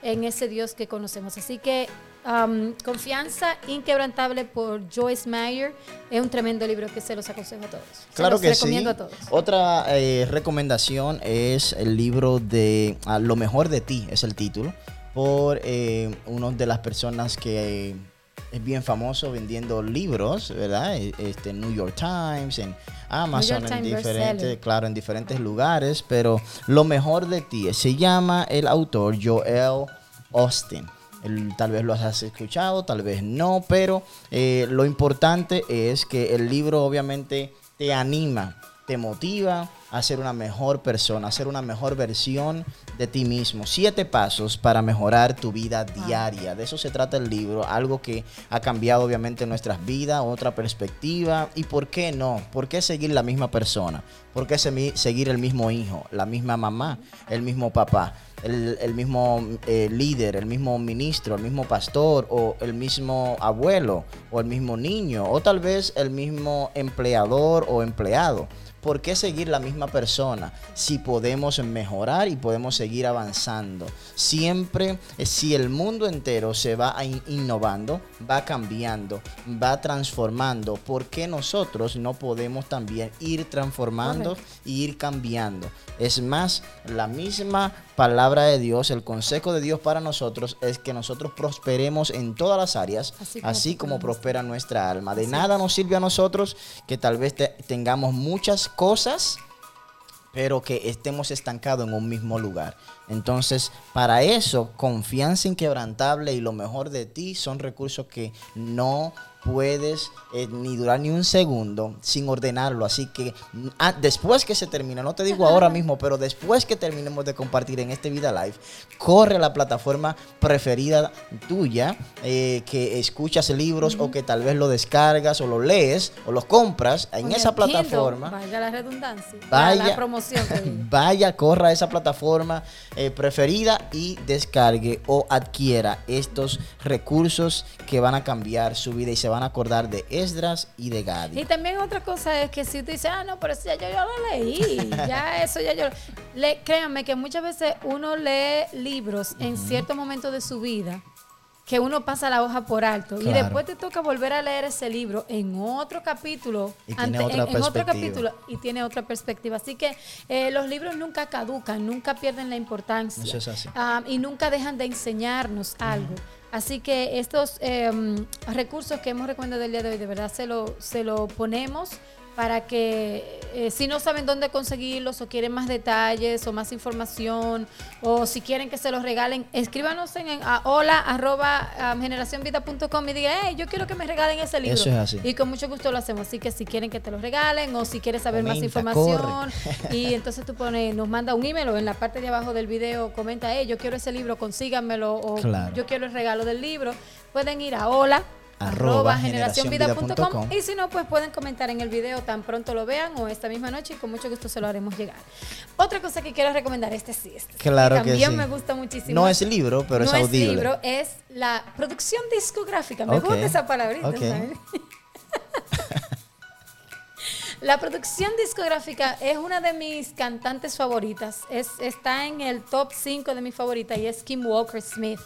en 0.02 0.24
ese 0.24 0.48
Dios 0.48 0.74
que 0.74 0.88
conocemos. 0.88 1.38
Así 1.38 1.58
que 1.58 1.88
um, 2.26 2.72
Confianza 2.84 3.56
Inquebrantable 3.68 4.44
por 4.44 4.82
Joyce 4.92 5.28
Meyer 5.28 5.76
es 6.10 6.20
un 6.20 6.28
tremendo 6.28 6.66
libro 6.66 6.88
que 6.92 7.00
se 7.00 7.14
los 7.14 7.30
aconsejo 7.30 7.66
a 7.66 7.68
todos. 7.68 7.84
Claro 8.14 8.40
que 8.40 8.48
recomiendo 8.48 8.90
A 8.90 8.96
todos. 8.96 9.12
Otra 9.30 9.84
eh, 9.96 10.26
recomendación 10.28 11.20
es 11.22 11.72
el 11.72 11.96
libro 11.96 12.40
de 12.40 12.96
Lo 13.20 13.36
mejor 13.36 13.68
de 13.68 13.80
ti, 13.80 14.08
es 14.10 14.24
el 14.24 14.34
título, 14.34 14.74
por 15.14 15.60
una 16.26 16.50
de 16.50 16.66
las 16.66 16.78
personas 16.80 17.36
que 17.36 17.94
es 18.52 18.62
bien 18.62 18.82
famoso 18.82 19.32
vendiendo 19.32 19.82
libros, 19.82 20.50
¿verdad? 20.54 20.96
E, 20.96 21.12
este, 21.18 21.52
New 21.52 21.72
York 21.72 21.94
Times, 21.96 22.58
en 22.58 22.76
Amazon, 23.08 23.70
en 23.72 23.82
diferentes, 23.82 24.58
claro, 24.58 24.86
en 24.86 24.94
diferentes 24.94 25.40
lugares, 25.40 26.04
pero 26.06 26.40
lo 26.66 26.84
mejor 26.84 27.26
de 27.26 27.40
ti 27.40 27.72
se 27.72 27.96
llama 27.96 28.44
el 28.44 28.66
autor 28.68 29.16
Joel 29.20 29.86
Austin. 30.32 30.86
tal 31.56 31.70
vez 31.70 31.82
lo 31.82 31.94
has 31.94 32.22
escuchado, 32.22 32.84
tal 32.84 33.02
vez 33.02 33.22
no, 33.22 33.64
pero 33.68 34.02
eh, 34.30 34.66
lo 34.70 34.84
importante 34.84 35.64
es 35.68 36.04
que 36.04 36.34
el 36.34 36.48
libro 36.48 36.84
obviamente 36.84 37.54
te 37.78 37.92
anima, 37.92 38.60
te 38.86 38.96
motiva 38.96 39.70
a 39.92 40.02
ser 40.02 40.18
una 40.18 40.32
mejor 40.32 40.80
persona, 40.80 41.28
a 41.28 41.32
ser 41.32 41.46
una 41.46 41.60
mejor 41.60 41.96
versión 41.96 42.64
de 42.96 43.06
ti 43.06 43.26
mismo. 43.26 43.66
Siete 43.66 44.06
pasos 44.06 44.56
para 44.56 44.80
mejorar 44.80 45.36
tu 45.36 45.52
vida 45.52 45.84
diaria. 45.84 46.54
De 46.54 46.64
eso 46.64 46.78
se 46.78 46.90
trata 46.90 47.18
el 47.18 47.28
libro, 47.28 47.64
algo 47.66 48.00
que 48.00 48.24
ha 48.48 48.60
cambiado 48.60 49.04
obviamente 49.04 49.46
nuestras 49.46 49.84
vidas, 49.84 50.22
otra 50.24 50.54
perspectiva. 50.54 51.50
¿Y 51.54 51.64
por 51.64 51.88
qué 51.88 52.10
no? 52.10 52.40
¿Por 52.52 52.68
qué 52.68 52.80
seguir 52.80 53.10
la 53.10 53.22
misma 53.22 53.50
persona? 53.50 54.02
¿Por 54.32 54.46
qué 54.46 54.56
seguir 54.56 55.28
el 55.28 55.36
mismo 55.36 55.70
hijo, 55.70 56.06
la 56.10 56.24
misma 56.24 56.56
mamá, 56.56 56.98
el 57.28 57.42
mismo 57.42 57.70
papá? 57.70 58.14
El, 58.42 58.94
mismo 58.94 59.40
eh, 59.68 59.88
líder, 59.88 60.34
el 60.34 60.46
mismo 60.46 60.76
ministro, 60.76 61.36
el 61.36 61.42
mismo 61.42 61.62
pastor 61.62 62.26
o 62.28 62.56
el 62.60 62.74
mismo 62.74 63.36
abuelo 63.38 64.04
o 64.32 64.40
el 64.40 64.46
mismo 64.46 64.76
niño 64.76 65.30
o 65.30 65.40
tal 65.40 65.60
vez 65.60 65.92
el 65.94 66.10
mismo 66.10 66.72
empleador 66.74 67.66
o 67.68 67.84
empleado. 67.84 68.48
¿Por 68.82 69.00
qué 69.00 69.14
seguir 69.14 69.46
la 69.46 69.60
misma 69.60 69.81
persona 69.86 70.52
si 70.74 70.98
podemos 70.98 71.58
mejorar 71.60 72.28
y 72.28 72.36
podemos 72.36 72.74
seguir 72.74 73.06
avanzando? 73.06 73.86
Siempre, 74.14 74.98
eh, 75.18 75.26
si 75.26 75.54
el 75.54 75.68
mundo 75.68 76.06
entero 76.06 76.54
se 76.54 76.76
va 76.76 76.96
innovando, 77.26 78.00
va 78.28 78.44
cambiando, 78.44 79.20
va 79.62 79.80
transformando, 79.80 80.74
¿por 80.74 81.06
qué 81.06 81.26
nosotros 81.26 81.96
no 81.96 82.14
podemos 82.14 82.68
también 82.68 83.10
ir 83.20 83.48
transformando 83.48 84.36
y 84.64 84.84
ir 84.84 84.98
cambiando? 84.98 85.70
Es 85.98 86.20
más, 86.20 86.62
la 86.86 87.06
misma 87.06 87.72
palabra 87.96 88.44
de 88.44 88.58
Dios, 88.58 88.90
el 88.90 89.04
consejo 89.04 89.52
de 89.52 89.60
Dios 89.60 89.80
para 89.80 90.00
nosotros 90.00 90.56
es 90.60 90.78
que 90.78 90.92
nosotros 90.92 91.32
prosperemos 91.36 92.10
en 92.10 92.34
todas 92.34 92.58
las 92.58 92.76
áreas, 92.76 93.14
así 93.42 93.76
como, 93.76 93.98
prospera 93.98 94.42
nuestra 94.42 94.90
alma. 94.90 95.14
De 95.14 95.26
nada 95.26 95.58
nos 95.58 95.74
sirve 95.74 95.96
a 95.96 96.00
nosotros 96.00 96.56
que 96.86 96.98
tal 96.98 97.18
vez 97.18 97.34
tengamos 97.66 98.12
muchas 98.12 98.68
cosas, 98.68 99.38
pero 100.32 100.62
que 100.62 100.88
estemos 100.88 101.30
estancados 101.30 101.86
en 101.86 101.94
un 101.94 102.08
mismo 102.08 102.38
lugar. 102.38 102.76
Entonces, 103.08 103.72
para 103.92 104.22
eso, 104.22 104.72
confianza 104.76 105.48
inquebrantable 105.48 106.32
y 106.32 106.40
lo 106.40 106.52
mejor 106.52 106.90
de 106.90 107.06
ti 107.06 107.34
son 107.34 107.58
recursos 107.58 108.06
que 108.06 108.32
no 108.54 109.12
puedes 109.44 110.12
eh, 110.34 110.46
ni 110.50 110.76
durar 110.76 111.00
ni 111.00 111.10
un 111.10 111.24
segundo 111.24 111.96
sin 112.00 112.28
ordenarlo. 112.28 112.84
Así 112.84 113.06
que 113.06 113.34
ah, 113.78 113.92
después 113.92 114.44
que 114.44 114.54
se 114.54 114.66
termina, 114.66 115.02
no 115.02 115.14
te 115.14 115.24
digo 115.24 115.46
ahora 115.46 115.68
mismo, 115.68 115.98
pero 115.98 116.18
después 116.18 116.64
que 116.64 116.76
terminemos 116.76 117.24
de 117.24 117.34
compartir 117.34 117.80
en 117.80 117.90
este 117.90 118.10
Vida 118.10 118.32
Live, 118.32 118.56
corre 118.98 119.36
a 119.36 119.38
la 119.38 119.52
plataforma 119.52 120.16
preferida 120.38 121.12
tuya, 121.48 121.96
eh, 122.22 122.62
que 122.66 122.98
escuchas 122.98 123.50
libros 123.50 123.96
o 123.98 124.10
que 124.10 124.22
tal 124.22 124.42
vez 124.42 124.56
lo 124.56 124.68
descargas 124.68 125.40
o 125.40 125.46
lo 125.46 125.60
lees 125.60 126.12
o 126.26 126.32
los 126.32 126.44
compras 126.44 127.08
en 127.12 127.32
esa 127.32 127.54
plataforma. 127.54 128.30
vaya 128.30 128.60
la 128.60 128.70
redundancia. 128.70 129.38
Vaya, 129.50 129.88
la 129.88 129.96
promoción. 129.96 130.42
vaya, 130.90 131.36
corra 131.36 131.68
a 131.68 131.72
esa 131.72 131.88
plataforma 131.88 132.62
eh, 132.96 133.10
preferida 133.10 133.88
y 133.92 134.16
descargue 134.26 135.00
o 135.06 135.26
adquiera 135.28 135.98
estos 136.06 136.60
recursos 136.84 137.64
que 137.86 138.00
van 138.00 138.14
a 138.14 138.24
cambiar 138.24 138.76
su 138.76 138.92
vida 138.92 139.10
y 139.10 139.16
se 139.16 139.31
van 139.32 139.42
a 139.42 139.46
acordar 139.46 139.88
de 139.88 140.04
Esdras 140.10 140.68
y 140.76 140.90
de 140.90 141.02
Gadi. 141.02 141.40
Y 141.40 141.44
también 141.44 141.78
otra 141.78 142.04
cosa 142.04 142.42
es 142.42 142.50
que 142.50 142.64
si 142.64 142.82
tú 142.82 142.92
dices, 142.92 143.10
ah, 143.10 143.24
no, 143.24 143.40
pero 143.40 143.52
eso 143.54 143.64
ya 143.64 143.76
yo, 143.76 143.88
lo 143.88 144.28
leí, 144.30 144.90
ya 145.08 145.42
eso 145.42 145.60
ya 145.60 145.72
yo... 145.72 145.86
Le, 146.34 146.60
créanme 146.62 147.04
que 147.04 147.14
muchas 147.16 147.42
veces 147.42 147.74
uno 147.82 148.16
lee 148.16 148.64
libros 148.72 149.34
en 149.38 149.56
cierto 149.56 149.94
momento 149.94 150.30
de 150.30 150.40
su 150.40 150.60
vida 150.60 151.02
que 151.72 151.80
uno 151.80 152.04
pasa 152.04 152.28
la 152.28 152.42
hoja 152.42 152.66
por 152.66 152.84
alto. 152.84 153.18
Y 153.18 153.32
después 153.32 153.64
te 153.64 153.76
toca 153.76 154.02
volver 154.02 154.34
a 154.34 154.42
leer 154.42 154.64
ese 154.64 154.90
libro 154.90 155.24
en 155.26 155.58
otro 155.58 156.02
capítulo 156.02 156.74
y 156.86 156.94
tiene 156.94 157.18
otra 157.18 157.44
en, 157.44 157.62
otro 157.62 157.86
capítulo 157.86 158.34
y 158.46 158.58
tiene 158.58 158.84
otra 158.84 159.06
perspectiva. 159.06 159.56
Así 159.56 159.76
que 159.76 159.96
eh, 160.28 160.50
los 160.50 160.68
libros 160.68 160.96
nunca 160.96 161.30
caducan 161.30 161.86
nunca 161.86 162.14
pierden 162.14 162.50
la 162.50 162.56
importancia. 162.56 163.24
Eso 163.24 163.38
es 163.38 163.48
así. 163.48 163.70
Ah, 163.74 164.02
y 164.06 164.18
nunca 164.18 164.50
dejan 164.50 164.76
de 164.76 164.84
enseñarnos 164.84 165.74
algo. 165.78 166.14
Así 166.50 166.80
que 166.80 167.18
estos 167.18 167.56
em, 167.60 168.26
recursos 168.48 169.00
que 169.00 169.08
hemos 169.08 169.26
recomendado 169.26 169.62
el 169.62 169.72
día 169.72 169.82
de 169.82 169.92
hoy, 169.92 169.96
de 169.96 170.06
verdad 170.06 170.30
se 170.30 170.46
lo, 170.46 170.74
se 170.78 171.04
lo 171.04 171.26
ponemos 171.26 171.92
para 172.34 172.66
que 172.66 173.40
eh, 173.54 173.70
si 173.70 173.86
no 173.86 174.00
saben 174.00 174.24
dónde 174.24 174.48
conseguirlos 174.48 175.20
o 175.20 175.28
quieren 175.28 175.52
más 175.52 175.68
detalles 175.68 176.46
o 176.46 176.52
más 176.52 176.72
información 176.72 177.66
o 178.00 178.24
si 178.24 178.40
quieren 178.40 178.70
que 178.70 178.78
se 178.78 178.90
los 178.90 179.02
regalen, 179.02 179.44
escríbanos 179.52 180.16
en, 180.16 180.42
a 180.42 180.62
hola 180.64 180.98
arroba 180.98 181.94
generacionvida.com 182.00 183.08
y 183.08 183.12
digan, 183.12 183.34
hey, 183.44 183.54
yo 183.56 183.66
quiero 183.66 183.86
que 183.86 183.94
me 183.94 184.06
regalen 184.06 184.38
ese 184.38 184.60
libro. 184.60 184.74
Eso 184.74 184.88
es 184.88 184.96
así. 184.96 185.20
Y 185.22 185.34
con 185.34 185.50
mucho 185.50 185.68
gusto 185.68 185.92
lo 185.92 185.98
hacemos. 185.98 186.28
Así 186.28 186.38
que 186.38 186.50
si 186.50 186.64
quieren 186.64 186.88
que 186.88 187.00
te 187.00 187.10
lo 187.10 187.18
regalen 187.18 187.74
o 187.76 187.84
si 187.84 188.00
quieres 188.00 188.22
saber 188.22 188.42
más 188.42 188.56
información 188.56 189.50
y 189.90 190.14
entonces 190.14 190.46
tú 190.46 190.54
pones, 190.54 190.94
nos 190.94 191.08
manda 191.08 191.34
un 191.34 191.44
email 191.44 191.68
o 191.68 191.76
en 191.76 191.84
la 191.84 191.94
parte 191.94 192.20
de 192.20 192.28
abajo 192.28 192.54
del 192.54 192.66
video 192.66 193.12
comenta, 193.12 193.52
hey, 193.54 193.66
yo 193.66 193.76
quiero 193.76 193.96
ese 193.96 194.12
libro, 194.12 194.36
consíganmelo 194.36 195.14
o 195.14 195.38
yo 195.74 195.86
quiero 195.86 196.06
el 196.06 196.12
regalo 196.12 196.44
del 196.44 196.60
libro. 196.60 196.94
Pueden 197.32 197.60
ir 197.60 197.74
a 197.74 197.88
hola 197.88 198.22
arroba 198.68 199.16
generacionvida.com 199.18 200.52
y 200.52 200.62
si 200.62 200.74
no, 200.74 200.88
pues 200.88 201.06
pueden 201.06 201.30
comentar 201.30 201.70
en 201.70 201.80
el 201.80 201.88
video 201.88 202.22
tan 202.22 202.42
pronto 202.42 202.74
lo 202.74 202.86
vean 202.86 203.12
o 203.16 203.28
esta 203.28 203.48
misma 203.48 203.70
noche 203.70 203.94
y 203.94 203.96
con 203.96 204.10
mucho 204.10 204.28
gusto 204.28 204.48
se 204.48 204.60
lo 204.60 204.66
haremos 204.66 204.96
llegar. 204.96 205.16
Otra 205.76 206.00
cosa 206.00 206.22
que 206.22 206.32
quiero 206.32 206.52
recomendar, 206.52 206.92
este 206.92 207.12
sí, 207.12 207.32
este 207.34 207.54
claro 207.54 208.02
que 208.02 208.10
también 208.10 208.36
me 208.36 208.46
gusta 208.46 208.74
muchísimo. 208.74 209.20
No 209.20 209.28
es 209.28 209.40
libro, 209.42 209.84
pero 209.88 210.04
es 210.04 210.12
audible. 210.12 210.46
No 210.46 210.52
es 210.52 210.56
libro, 210.56 210.78
es 210.82 211.08
la 211.30 211.64
producción 211.76 212.22
discográfica. 212.32 213.06
Me 213.06 213.20
gusta 213.20 213.40
esa 213.40 213.66
palabrita. 213.66 214.12
La 217.62 217.78
producción 217.78 218.32
discográfica 218.36 219.16
es 219.20 219.38
una 219.38 219.60
de 219.60 219.72
mis 219.72 220.08
cantantes 220.08 220.76
favoritas. 220.76 221.42
Es, 221.48 221.68
está 221.78 222.26
en 222.26 222.40
el 222.40 222.60
top 222.64 222.90
5 222.92 223.36
de 223.36 223.40
mis 223.40 223.54
favoritas 223.54 223.98
y 223.98 224.06
es 224.08 224.24
Kim 224.24 224.44
Walker 224.44 224.82
Smith. 224.82 225.20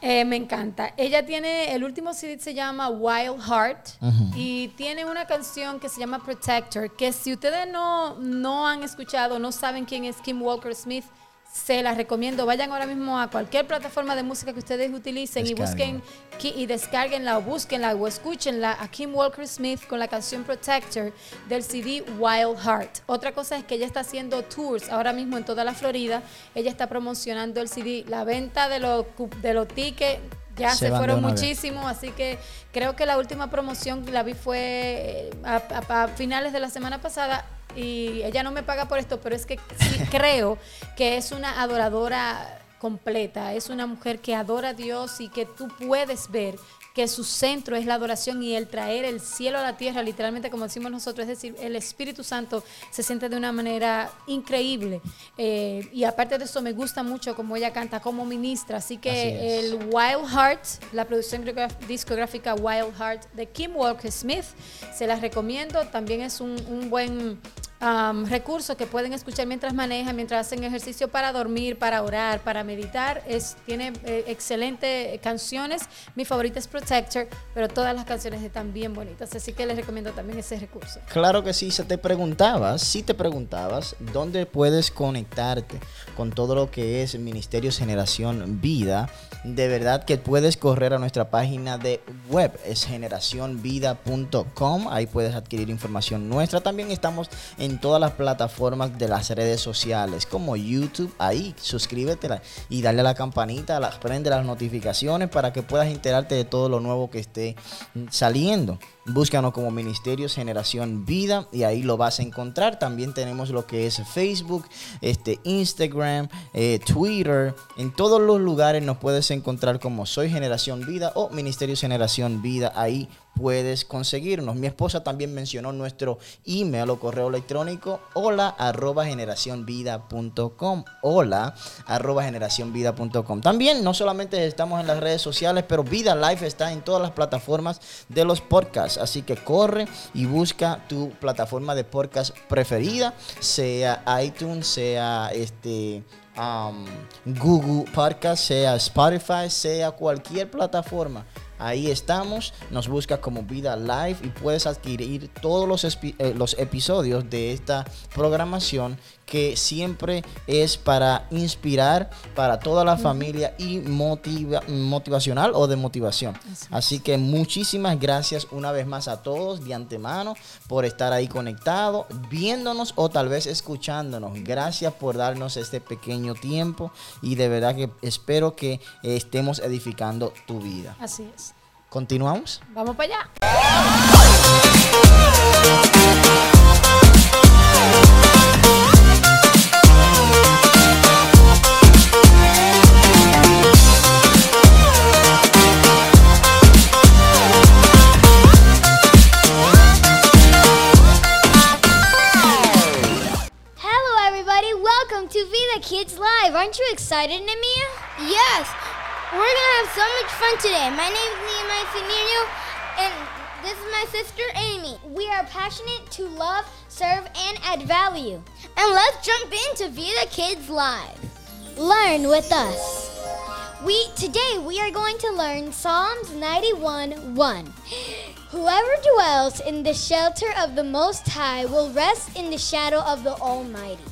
Eh, 0.00 0.24
me 0.24 0.36
encanta. 0.36 0.94
Ella 0.96 1.26
tiene, 1.26 1.74
el 1.74 1.82
último 1.82 2.14
CD 2.14 2.38
se 2.38 2.54
llama 2.54 2.88
Wild 2.88 3.40
Heart 3.40 3.88
y 4.36 4.68
tiene 4.68 5.04
una 5.04 5.26
canción 5.26 5.80
que 5.80 5.88
se 5.88 5.98
llama 5.98 6.20
Protector, 6.24 6.94
que 6.94 7.12
si 7.12 7.32
ustedes 7.32 7.66
no, 7.70 8.14
no 8.18 8.68
han 8.68 8.84
escuchado, 8.84 9.38
no 9.38 9.50
saben 9.50 9.84
quién 9.84 10.04
es 10.04 10.16
Kim 10.18 10.40
Walker 10.40 10.74
Smith, 10.74 11.04
se 11.52 11.82
las 11.82 11.96
recomiendo. 11.96 12.46
Vayan 12.46 12.70
ahora 12.72 12.86
mismo 12.86 13.18
a 13.18 13.30
cualquier 13.30 13.66
plataforma 13.66 14.14
de 14.14 14.22
música 14.22 14.52
que 14.52 14.58
ustedes 14.58 14.92
utilicen 14.92 15.46
y 15.46 15.54
busquen 15.54 16.02
y 16.42 16.66
descarguenla 16.66 17.38
o 17.38 17.42
búsquenla 17.42 17.94
o 17.94 18.06
escúchenla 18.06 18.76
a 18.80 18.88
Kim 18.88 19.14
Walker 19.14 19.46
Smith 19.46 19.86
con 19.88 19.98
la 19.98 20.08
canción 20.08 20.44
Protector 20.44 21.12
del 21.48 21.62
CD 21.62 22.04
Wild 22.18 22.58
Heart. 22.58 23.00
Otra 23.06 23.32
cosa 23.32 23.56
es 23.56 23.64
que 23.64 23.76
ella 23.76 23.86
está 23.86 24.00
haciendo 24.00 24.42
tours 24.42 24.88
ahora 24.90 25.12
mismo 25.12 25.36
en 25.36 25.44
toda 25.44 25.64
la 25.64 25.74
Florida. 25.74 26.22
Ella 26.54 26.70
está 26.70 26.86
promocionando 26.88 27.60
el 27.60 27.68
CD. 27.68 28.04
La 28.08 28.24
venta 28.24 28.68
de 28.68 28.78
los, 28.78 29.06
de 29.40 29.54
los 29.54 29.68
tickets 29.68 30.20
ya 30.56 30.74
se, 30.74 30.90
fueron 30.90 31.22
muchísimos, 31.22 31.84
así 31.86 32.10
que 32.10 32.36
creo 32.72 32.96
que 32.96 33.06
la 33.06 33.16
última 33.16 33.48
promoción 33.48 34.04
que 34.04 34.10
la 34.10 34.24
vi 34.24 34.34
fue 34.34 34.58
eh, 34.60 35.30
a 35.44 36.08
finales 36.08 36.52
de 36.52 36.58
la 36.58 36.68
semana 36.68 37.00
pasada 37.00 37.44
y 37.78 38.22
ella 38.24 38.42
no 38.42 38.50
me 38.50 38.62
paga 38.62 38.88
por 38.88 38.98
esto, 38.98 39.20
pero 39.20 39.36
es 39.36 39.46
que 39.46 39.58
sí 39.78 39.98
creo 40.10 40.58
que 40.96 41.16
es 41.16 41.32
una 41.32 41.62
adoradora 41.62 42.60
completa, 42.78 43.54
es 43.54 43.68
una 43.68 43.86
mujer 43.86 44.20
que 44.20 44.34
adora 44.34 44.70
a 44.70 44.74
Dios 44.74 45.20
y 45.20 45.28
que 45.28 45.46
tú 45.46 45.68
puedes 45.78 46.30
ver 46.30 46.56
que 46.98 47.06
su 47.06 47.22
centro 47.22 47.76
es 47.76 47.86
la 47.86 47.94
adoración 47.94 48.42
y 48.42 48.56
el 48.56 48.66
traer 48.66 49.04
el 49.04 49.20
cielo 49.20 49.58
a 49.58 49.62
la 49.62 49.76
tierra, 49.76 50.02
literalmente 50.02 50.50
como 50.50 50.64
decimos 50.64 50.90
nosotros, 50.90 51.28
es 51.28 51.28
decir, 51.28 51.54
el 51.60 51.76
Espíritu 51.76 52.24
Santo 52.24 52.64
se 52.90 53.04
siente 53.04 53.28
de 53.28 53.36
una 53.36 53.52
manera 53.52 54.10
increíble. 54.26 55.00
Eh, 55.36 55.88
y 55.92 56.02
aparte 56.02 56.38
de 56.38 56.44
eso, 56.44 56.60
me 56.60 56.72
gusta 56.72 57.04
mucho 57.04 57.36
como 57.36 57.54
ella 57.54 57.72
canta, 57.72 58.00
como 58.00 58.24
ministra. 58.24 58.78
Así 58.78 58.96
que 58.96 59.60
el 59.60 59.74
Wild 59.92 60.28
Heart, 60.28 60.64
la 60.92 61.04
producción 61.04 61.44
discográfica 61.86 62.56
Wild 62.56 62.92
Heart 62.98 63.32
de 63.32 63.46
Kim 63.46 63.76
Walker 63.76 64.10
Smith, 64.10 64.46
se 64.92 65.06
las 65.06 65.20
recomiendo. 65.20 65.86
También 65.86 66.22
es 66.22 66.40
un, 66.40 66.56
un 66.68 66.90
buen 66.90 67.38
recursos 67.80 68.76
que 68.76 68.86
pueden 68.86 69.12
escuchar 69.12 69.46
mientras 69.46 69.72
manejan, 69.72 70.16
mientras 70.16 70.46
hacen 70.46 70.64
ejercicio 70.64 71.08
para 71.08 71.32
dormir, 71.32 71.78
para 71.78 72.02
orar, 72.02 72.40
para 72.40 72.64
meditar. 72.64 73.22
Es, 73.26 73.56
tiene 73.66 73.92
eh, 74.04 74.24
excelentes 74.26 75.20
canciones. 75.20 75.82
Mi 76.16 76.24
favorita 76.24 76.58
es 76.58 76.66
Protector, 76.66 77.28
pero 77.54 77.68
todas 77.68 77.94
las 77.94 78.04
canciones 78.04 78.42
están 78.42 78.72
bien 78.72 78.94
bonitas. 78.94 79.34
Así 79.34 79.52
que 79.52 79.66
les 79.66 79.76
recomiendo 79.76 80.12
también 80.12 80.38
ese 80.38 80.58
recurso. 80.58 81.00
Claro 81.12 81.44
que 81.44 81.52
sí, 81.52 81.70
se 81.70 81.84
te 81.84 81.98
preguntabas, 81.98 82.82
si 82.82 83.02
te 83.02 83.14
preguntabas, 83.14 83.96
¿dónde 84.12 84.46
puedes 84.46 84.90
conectarte 84.90 85.78
con 86.16 86.32
todo 86.32 86.54
lo 86.54 86.70
que 86.70 87.02
es 87.02 87.18
Ministerios 87.18 87.78
Generación 87.78 88.60
Vida? 88.60 89.08
De 89.44 89.68
verdad 89.68 90.04
que 90.04 90.18
puedes 90.18 90.56
correr 90.56 90.94
a 90.94 90.98
nuestra 90.98 91.30
página 91.30 91.78
de 91.78 92.00
web, 92.28 92.58
es 92.66 92.84
generacionvida.com. 92.84 94.88
Ahí 94.90 95.06
puedes 95.06 95.36
adquirir 95.36 95.70
información 95.70 96.28
nuestra. 96.28 96.60
También 96.60 96.90
estamos 96.90 97.30
en 97.56 97.67
en 97.68 97.78
todas 97.78 98.00
las 98.00 98.12
plataformas 98.12 98.98
de 98.98 99.08
las 99.08 99.30
redes 99.30 99.60
sociales, 99.60 100.26
como 100.26 100.56
YouTube. 100.56 101.14
Ahí 101.18 101.54
suscríbete 101.60 102.28
y 102.68 102.82
dale 102.82 103.00
a 103.00 103.04
la 103.04 103.14
campanita, 103.14 103.78
prende 104.00 104.30
las 104.30 104.44
notificaciones 104.44 105.28
para 105.28 105.52
que 105.52 105.62
puedas 105.62 105.88
enterarte 105.88 106.34
de 106.34 106.44
todo 106.44 106.68
lo 106.68 106.80
nuevo 106.80 107.10
que 107.10 107.18
esté 107.18 107.56
saliendo. 108.10 108.78
Búscanos 109.10 109.52
como 109.52 109.70
Ministerios 109.70 110.34
Generación 110.34 111.06
Vida 111.06 111.48
y 111.50 111.62
ahí 111.62 111.82
lo 111.82 111.96
vas 111.96 112.20
a 112.20 112.22
encontrar. 112.22 112.78
También 112.78 113.14
tenemos 113.14 113.48
lo 113.48 113.66
que 113.66 113.86
es 113.86 114.02
Facebook, 114.12 114.66
este, 115.00 115.40
Instagram, 115.44 116.28
eh, 116.52 116.78
Twitter. 116.84 117.54
En 117.78 117.90
todos 117.90 118.20
los 118.20 118.38
lugares 118.38 118.82
nos 118.82 118.98
puedes 118.98 119.30
encontrar 119.30 119.80
como 119.80 120.04
Soy 120.04 120.28
Generación 120.28 120.84
Vida 120.84 121.12
o 121.14 121.30
Ministerios 121.30 121.80
Generación 121.80 122.42
Vida. 122.42 122.72
Ahí 122.76 123.08
puedes 123.38 123.84
conseguirnos. 123.84 124.56
Mi 124.56 124.66
esposa 124.66 125.04
también 125.04 125.32
mencionó 125.32 125.72
nuestro 125.72 126.18
email 126.44 126.90
o 126.90 126.98
correo 126.98 127.28
electrónico 127.28 128.00
hola 128.14 128.48
arroba 128.58 129.06
generacionvida.com 129.06 130.84
hola 131.02 131.54
arroba 131.86 132.24
también 133.42 133.84
no 133.84 133.94
solamente 133.94 134.44
estamos 134.46 134.80
en 134.80 134.86
las 134.86 135.00
redes 135.00 135.22
sociales 135.22 135.64
pero 135.68 135.84
Vida 135.84 136.14
Life 136.14 136.46
está 136.46 136.72
en 136.72 136.82
todas 136.82 137.00
las 137.00 137.12
plataformas 137.12 137.80
de 138.08 138.24
los 138.24 138.40
podcasts 138.40 138.97
Así 138.98 139.22
que 139.22 139.36
corre 139.36 139.86
y 140.14 140.26
busca 140.26 140.84
tu 140.88 141.10
plataforma 141.10 141.74
de 141.74 141.84
podcast 141.84 142.36
preferida, 142.48 143.14
sea 143.40 144.02
iTunes, 144.22 144.66
sea 144.66 145.30
este 145.32 146.02
um, 146.36 146.84
Google 147.24 147.90
Podcast, 147.92 148.44
sea 148.44 148.76
Spotify, 148.76 149.48
sea 149.48 149.90
cualquier 149.92 150.50
plataforma. 150.50 151.24
Ahí 151.58 151.90
estamos, 151.90 152.54
nos 152.70 152.86
busca 152.86 153.20
como 153.20 153.42
Vida 153.42 153.76
Live 153.76 154.18
y 154.22 154.28
puedes 154.28 154.66
adquirir 154.66 155.28
todos 155.42 155.68
los, 155.68 155.84
eh, 155.84 156.34
los 156.36 156.56
episodios 156.58 157.28
de 157.28 157.52
esta 157.52 157.84
programación 158.14 158.96
que 159.28 159.56
siempre 159.56 160.24
es 160.46 160.76
para 160.76 161.26
inspirar 161.30 162.10
para 162.34 162.58
toda 162.58 162.84
la 162.84 162.96
familia 162.96 163.54
y 163.58 163.78
motiva, 163.78 164.62
motivacional 164.68 165.52
o 165.54 165.66
de 165.66 165.76
motivación. 165.76 166.38
Así, 166.70 167.00
que 167.00 167.18
muchísimas 167.18 167.98
gracias 167.98 168.46
una 168.50 168.72
vez 168.72 168.86
más 168.86 169.08
a 169.08 169.22
todos 169.22 169.64
de 169.64 169.74
antemano 169.74 170.34
por 170.66 170.84
estar 170.84 171.12
ahí 171.12 171.28
conectados, 171.28 172.06
viéndonos 172.30 172.92
o 172.96 173.08
tal 173.08 173.28
vez 173.28 173.46
escuchándonos. 173.46 174.32
Gracias 174.42 174.92
por 174.94 175.16
darnos 175.16 175.56
este 175.56 175.80
pequeño 175.80 176.34
tiempo 176.34 176.90
y 177.22 177.34
de 177.34 177.48
verdad 177.48 177.76
que 177.76 177.90
espero 178.02 178.56
que 178.56 178.80
estemos 179.02 179.58
edificando 179.58 180.32
tu 180.46 180.60
vida. 180.60 180.96
Así 180.98 181.28
es. 181.34 181.54
¿Continuamos? 181.88 182.60
Vamos 182.74 182.96
para 182.96 183.14
allá. 183.14 183.28
Aren't 206.58 206.76
you 206.76 206.88
excited, 206.90 207.40
Nemia? 207.40 207.86
Yes. 208.18 208.68
We're 209.30 209.38
going 209.38 209.54
to 209.54 209.76
have 209.78 209.90
so 209.94 210.02
much 210.18 210.32
fun 210.42 210.58
today. 210.58 210.90
My 210.90 211.06
name 211.06 211.30
is 211.30 211.40
Nehemiah 211.46 211.86
Finino, 211.94 212.40
and 212.98 213.14
this 213.62 213.78
is 213.78 213.92
my 213.92 214.04
sister, 214.10 214.42
Amy. 214.56 214.98
We 215.14 215.30
are 215.30 215.44
passionate 215.44 216.10
to 216.10 216.24
love, 216.24 216.64
serve, 216.88 217.30
and 217.46 217.60
add 217.62 217.82
value. 217.82 218.42
And 218.76 218.92
let's 218.92 219.24
jump 219.24 219.52
into 219.70 219.88
Vita 219.88 220.26
Kids 220.32 220.68
Live. 220.68 221.78
Learn 221.78 222.26
with 222.26 222.50
us. 222.50 223.22
We 223.84 224.08
Today 224.16 224.58
we 224.58 224.80
are 224.80 224.90
going 224.90 225.16
to 225.18 225.30
learn 225.30 225.70
Psalms 225.70 226.34
91 226.34 227.36
1. 227.36 227.72
Whoever 228.50 228.94
dwells 229.14 229.60
in 229.60 229.84
the 229.84 229.94
shelter 229.94 230.52
of 230.58 230.74
the 230.74 230.82
Most 230.82 231.28
High 231.28 231.66
will 231.66 231.92
rest 231.92 232.36
in 232.36 232.50
the 232.50 232.58
shadow 232.58 232.98
of 233.02 233.22
the 233.22 233.34
Almighty. 233.34 234.02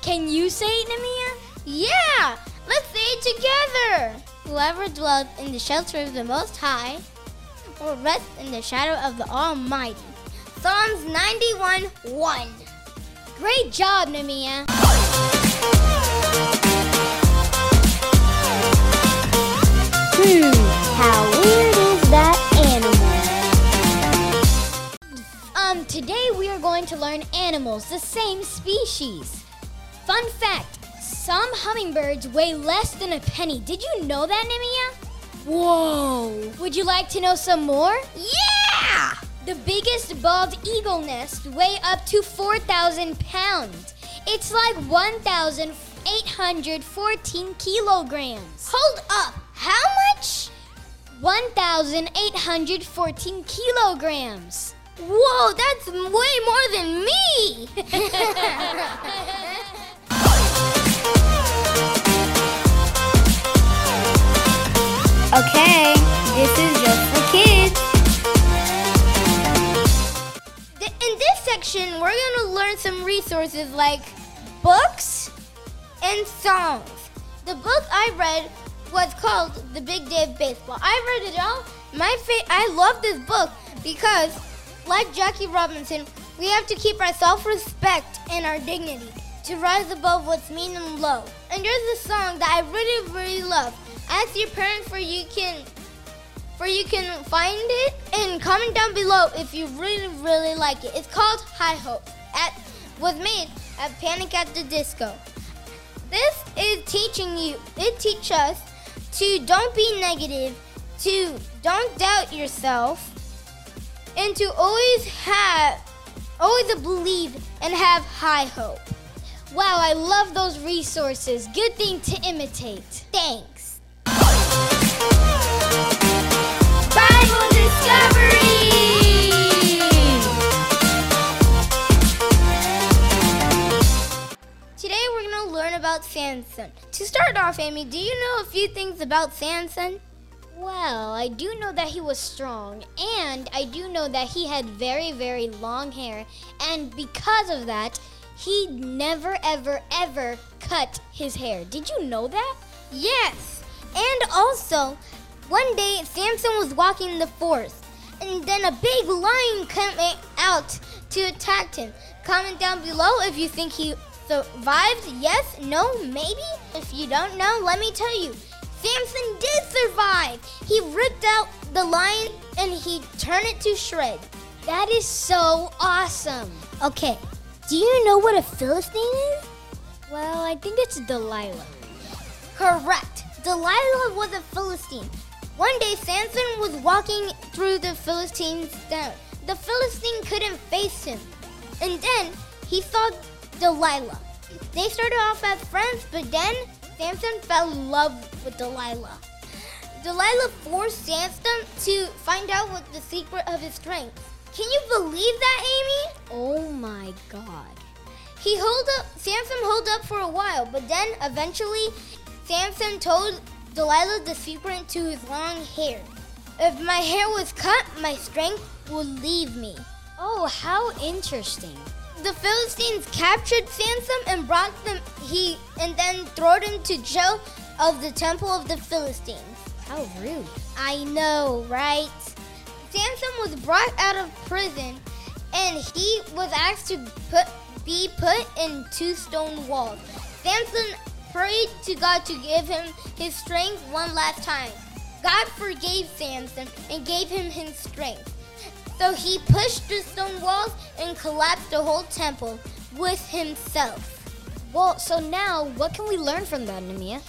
Can 0.00 0.28
you 0.28 0.48
say 0.48 0.64
it, 0.64 0.88
Namia? 0.88 1.47
Yeah! 1.70 2.38
Let's 2.66 2.86
say 2.86 2.98
it 2.98 3.36
together! 3.36 4.16
Whoever 4.44 4.88
dwells 4.88 5.26
in 5.38 5.52
the 5.52 5.58
shelter 5.58 5.98
of 5.98 6.14
the 6.14 6.24
Most 6.24 6.56
High 6.56 6.96
will 7.78 7.94
rest 7.96 8.24
in 8.40 8.50
the 8.50 8.62
shadow 8.62 8.94
of 9.06 9.18
the 9.18 9.28
Almighty. 9.28 10.00
Psalms 10.62 11.04
91 11.04 11.82
1. 12.04 12.48
Great 13.36 13.70
job, 13.70 14.08
Namia! 14.08 14.64
Hmm, 20.16 20.52
how 20.96 21.30
weird 21.32 21.76
is 21.76 22.00
that 22.08 22.38
animal? 22.64 22.96
Um, 25.54 25.84
today 25.84 26.30
we 26.38 26.48
are 26.48 26.58
going 26.60 26.86
to 26.86 26.96
learn 26.96 27.24
animals, 27.34 27.90
the 27.90 27.98
same 27.98 28.42
species. 28.42 29.44
Fun 30.06 30.24
fact 30.40 30.77
some 31.28 31.52
hummingbirds 31.56 32.26
weigh 32.28 32.54
less 32.54 32.94
than 32.94 33.12
a 33.12 33.20
penny. 33.20 33.60
Did 33.60 33.82
you 33.82 34.04
know 34.04 34.26
that, 34.26 34.44
Nimia? 34.48 34.94
Whoa! 35.44 36.50
Would 36.58 36.74
you 36.74 36.84
like 36.84 37.10
to 37.10 37.20
know 37.20 37.34
some 37.34 37.64
more? 37.64 38.00
Yeah! 38.16 39.12
The 39.44 39.54
biggest 39.66 40.22
bald 40.22 40.56
eagle 40.66 41.02
nest 41.02 41.46
weigh 41.48 41.76
up 41.84 42.06
to 42.06 42.22
4,000 42.22 43.20
pounds. 43.20 43.92
It's 44.26 44.54
like 44.54 44.76
1,814 44.88 47.54
kilograms. 47.58 48.72
Hold 48.72 49.00
up! 49.10 49.34
How 49.52 49.84
much? 50.14 50.48
1,814 51.20 53.44
kilograms. 53.44 54.74
Whoa, 54.98 55.52
that's 55.52 55.88
way 55.88 56.40
more 56.46 56.68
than 56.72 57.04
me! 57.04 57.68
Okay, 65.38 65.94
this 66.34 66.50
is 66.58 66.82
just 66.82 67.02
for 67.14 67.22
kids. 67.30 67.78
In 70.80 71.18
this 71.18 71.38
section, 71.42 72.00
we're 72.00 72.10
going 72.10 72.38
to 72.40 72.46
learn 72.50 72.76
some 72.76 73.04
resources 73.04 73.70
like 73.72 74.00
books 74.64 75.30
and 76.02 76.26
songs. 76.26 76.90
The 77.46 77.54
book 77.54 77.84
I 77.92 78.12
read 78.16 78.50
was 78.92 79.14
called 79.14 79.52
The 79.74 79.80
Big 79.80 80.08
Day 80.08 80.24
of 80.24 80.36
Baseball. 80.40 80.78
I 80.82 81.20
read 81.20 81.32
it 81.32 81.38
all. 81.40 81.62
My 81.94 82.16
fa- 82.24 82.46
I 82.50 82.68
love 82.74 83.00
this 83.00 83.20
book 83.20 83.50
because, 83.84 84.36
like 84.88 85.14
Jackie 85.14 85.46
Robinson, 85.46 86.04
we 86.40 86.48
have 86.48 86.66
to 86.66 86.74
keep 86.74 87.00
our 87.00 87.12
self-respect 87.14 88.18
and 88.32 88.44
our 88.44 88.58
dignity 88.58 89.12
to 89.44 89.54
rise 89.56 89.92
above 89.92 90.26
what's 90.26 90.50
mean 90.50 90.74
and 90.74 91.00
low. 91.00 91.22
And 91.52 91.64
there's 91.64 92.00
a 92.00 92.08
song 92.08 92.40
that 92.40 92.50
I 92.50 92.68
really, 92.72 93.12
really 93.12 93.42
love. 93.48 93.72
Ask 94.08 94.38
your 94.38 94.48
parents 94.50 94.88
for 94.88 94.98
you 94.98 95.24
can 95.34 95.62
for 96.56 96.66
you 96.66 96.84
can 96.84 97.22
find 97.24 97.56
it 97.56 97.94
and 98.14 98.42
comment 98.42 98.74
down 98.74 98.92
below 98.92 99.28
if 99.36 99.54
you 99.54 99.66
really, 99.78 100.08
really 100.20 100.56
like 100.56 100.82
it. 100.82 100.90
It's 100.94 101.06
called 101.06 101.40
High 101.42 101.76
Hope. 101.76 102.02
At 102.34 102.52
was 103.00 103.16
made 103.18 103.48
at 103.78 103.96
Panic 104.00 104.34
at 104.34 104.52
the 104.54 104.64
Disco. 104.64 105.12
This 106.10 106.44
is 106.56 106.84
teaching 106.84 107.38
you. 107.38 107.56
It 107.76 107.98
teaches 108.00 108.32
us 108.32 108.60
to 109.18 109.38
don't 109.46 109.74
be 109.74 110.00
negative, 110.00 110.58
to 111.00 111.34
don't 111.62 111.96
doubt 111.98 112.32
yourself, 112.32 113.14
and 114.16 114.34
to 114.34 114.52
always 114.54 115.06
have, 115.24 115.80
always 116.40 116.74
believe 116.76 117.36
and 117.62 117.72
have 117.72 118.02
high 118.04 118.46
hope. 118.46 118.80
Wow, 119.54 119.76
I 119.78 119.92
love 119.92 120.34
those 120.34 120.58
resources. 120.60 121.46
Good 121.54 121.74
thing 121.74 122.00
to 122.00 122.28
imitate. 122.28 122.82
Thanks. 123.12 123.57
About 135.78 136.04
Samson. 136.04 136.70
To 136.92 137.04
start 137.04 137.36
off, 137.36 137.58
Amy, 137.58 137.84
do 137.84 137.98
you 137.98 138.14
know 138.14 138.42
a 138.42 138.50
few 138.50 138.68
things 138.68 139.00
about 139.00 139.32
Samson? 139.32 140.00
Well, 140.56 141.12
I 141.12 141.28
do 141.28 141.54
know 141.58 141.72
that 141.72 141.88
he 141.88 142.00
was 142.00 142.18
strong, 142.18 142.84
and 143.20 143.48
I 143.54 143.64
do 143.64 143.88
know 143.88 144.08
that 144.08 144.28
he 144.28 144.46
had 144.46 144.66
very, 144.66 145.12
very 145.12 145.48
long 145.48 145.90
hair, 145.90 146.26
and 146.70 146.94
because 146.94 147.50
of 147.50 147.66
that, 147.66 147.98
he 148.36 148.66
never, 148.66 149.38
ever, 149.42 149.80
ever 149.92 150.36
cut 150.60 151.00
his 151.12 151.34
hair. 151.34 151.64
Did 151.64 151.88
you 151.88 152.04
know 152.04 152.28
that? 152.28 152.56
Yes. 152.92 153.57
And 153.94 154.30
also, 154.32 154.96
one 155.48 155.76
day 155.76 156.00
Samson 156.04 156.50
was 156.58 156.74
walking 156.74 157.10
in 157.10 157.18
the 157.18 157.26
forest, 157.26 157.84
and 158.20 158.44
then 158.44 158.64
a 158.64 158.78
big 158.82 159.06
lion 159.06 159.66
came 159.66 159.98
out 160.38 160.78
to 161.10 161.20
attack 161.22 161.74
him. 161.74 161.92
Comment 162.24 162.58
down 162.60 162.82
below 162.82 163.10
if 163.22 163.38
you 163.38 163.48
think 163.48 163.72
he 163.72 163.94
survived. 164.26 165.06
Yes, 165.18 165.58
no, 165.62 165.92
maybe. 166.04 166.48
If 166.74 166.92
you 166.92 167.06
don't 167.06 167.36
know, 167.36 167.60
let 167.62 167.80
me 167.80 167.90
tell 167.92 168.22
you. 168.22 168.34
Samson 168.80 169.36
did 169.40 169.64
survive. 169.64 170.38
He 170.66 170.80
ripped 170.80 171.24
out 171.24 171.48
the 171.72 171.84
lion 171.84 172.32
and 172.58 172.70
he 172.70 173.02
turned 173.18 173.46
it 173.46 173.60
to 173.62 173.74
shreds. 173.74 174.28
That 174.66 174.90
is 174.90 175.04
so 175.04 175.72
awesome. 175.80 176.50
Okay, 176.82 177.18
do 177.68 177.76
you 177.76 178.04
know 178.04 178.18
what 178.18 178.36
a 178.36 178.42
Philistine 178.42 179.02
is? 179.02 179.48
Well, 180.12 180.42
I 180.42 180.54
think 180.56 180.78
it's 180.78 181.00
Delilah. 181.00 181.66
Correct. 182.56 183.24
Delilah 183.48 184.12
was 184.14 184.30
a 184.34 184.42
Philistine. 184.52 185.08
One 185.56 185.78
day, 185.78 185.94
Samson 185.94 186.44
was 186.60 186.76
walking 186.82 187.30
through 187.54 187.78
the 187.78 187.94
Philistines' 187.94 188.76
town. 188.90 189.14
The 189.46 189.54
Philistine 189.54 190.22
couldn't 190.24 190.58
face 190.68 191.04
him. 191.04 191.18
And 191.80 191.98
then 191.98 192.30
he 192.66 192.82
saw 192.82 193.08
Delilah. 193.58 194.20
They 194.72 194.90
started 194.90 195.16
off 195.30 195.42
as 195.42 195.64
friends, 195.64 196.04
but 196.12 196.30
then 196.30 196.54
Samson 196.98 197.40
fell 197.40 197.72
in 197.72 197.90
love 197.90 198.12
with 198.44 198.58
Delilah. 198.58 199.18
Delilah 200.04 200.50
forced 200.60 201.06
Samson 201.06 201.64
to 201.86 202.04
find 202.28 202.50
out 202.50 202.68
what 202.68 202.84
the 202.92 203.00
secret 203.00 203.44
of 203.48 203.60
his 203.60 203.76
strength. 203.76 204.12
Can 204.52 204.70
you 204.70 204.80
believe 204.94 205.40
that, 205.40 205.64
Amy? 205.64 206.20
Oh 206.32 206.70
my 206.70 207.14
god. 207.30 207.72
He 208.40 208.58
held 208.58 208.88
up, 208.98 209.06
Samson 209.16 209.56
held 209.62 209.88
up 209.88 210.04
for 210.04 210.20
a 210.20 210.28
while, 210.28 210.66
but 210.66 210.86
then 210.86 211.08
eventually 211.22 211.88
Samson 212.48 212.98
told 212.98 213.42
Delilah 213.74 214.22
the 214.24 214.34
secret 214.34 214.88
to 214.88 215.00
his 215.00 215.22
long 215.28 215.62
hair. 215.76 216.00
If 216.58 216.82
my 216.82 216.94
hair 216.94 217.28
was 217.28 217.52
cut, 217.52 217.84
my 218.00 218.14
strength 218.14 218.66
would 218.90 219.22
leave 219.22 219.54
me. 219.54 219.76
Oh, 220.18 220.46
how 220.46 220.90
interesting. 220.96 221.76
The 222.22 222.32
Philistines 222.32 223.06
captured 223.12 223.68
Samson 223.68 224.16
and 224.28 224.46
brought 224.46 224.72
them 224.86 224.98
he 225.24 225.58
and 225.78 225.94
then 225.98 226.24
threw 226.24 226.58
him 226.60 226.82
to 226.84 227.02
jail 227.02 227.38
of 227.78 228.00
the 228.00 228.12
temple 228.12 228.48
of 228.48 228.66
the 228.66 228.78
Philistines. 228.78 229.58
How 229.86 230.08
rude. 230.18 230.46
I 230.78 231.04
know, 231.04 231.66
right? 231.68 232.08
Samson 232.88 233.28
was 233.42 233.56
brought 233.56 233.92
out 233.98 234.16
of 234.16 234.34
prison 234.46 234.96
and 235.52 235.76
he 235.94 236.22
was 236.34 236.50
asked 236.56 236.88
to 236.88 236.96
put, 237.30 237.44
be 237.84 238.08
put 238.16 238.48
in 238.58 238.86
two 238.90 239.12
stone 239.12 239.68
walls. 239.68 239.98
Samson 240.42 240.96
prayed 241.38 241.68
to 241.84 241.94
God 241.94 242.26
to 242.26 242.34
give 242.38 242.66
him 242.66 242.92
his 243.16 243.32
strength 243.32 243.80
one 243.92 244.12
last 244.12 244.42
time. 244.42 244.72
God 245.22 245.46
forgave 245.50 246.06
Samson 246.06 246.66
and 246.90 247.06
gave 247.06 247.28
him 247.28 247.48
his 247.48 247.76
strength. 247.76 248.34
So 248.98 249.14
he 249.14 249.38
pushed 249.46 249.88
the 249.88 250.00
stone 250.00 250.40
walls 250.40 250.72
and 250.98 251.16
collapsed 251.16 251.70
the 251.70 251.80
whole 251.80 252.02
temple 252.10 252.58
with 252.96 253.24
himself. 253.28 254.00
Well, 254.72 254.98
so 254.98 255.20
now 255.20 255.66
what 255.76 255.94
can 255.94 256.08
we 256.08 256.16
learn 256.16 256.44
from 256.44 256.66
that, 256.66 256.82
Namia? 256.82 257.22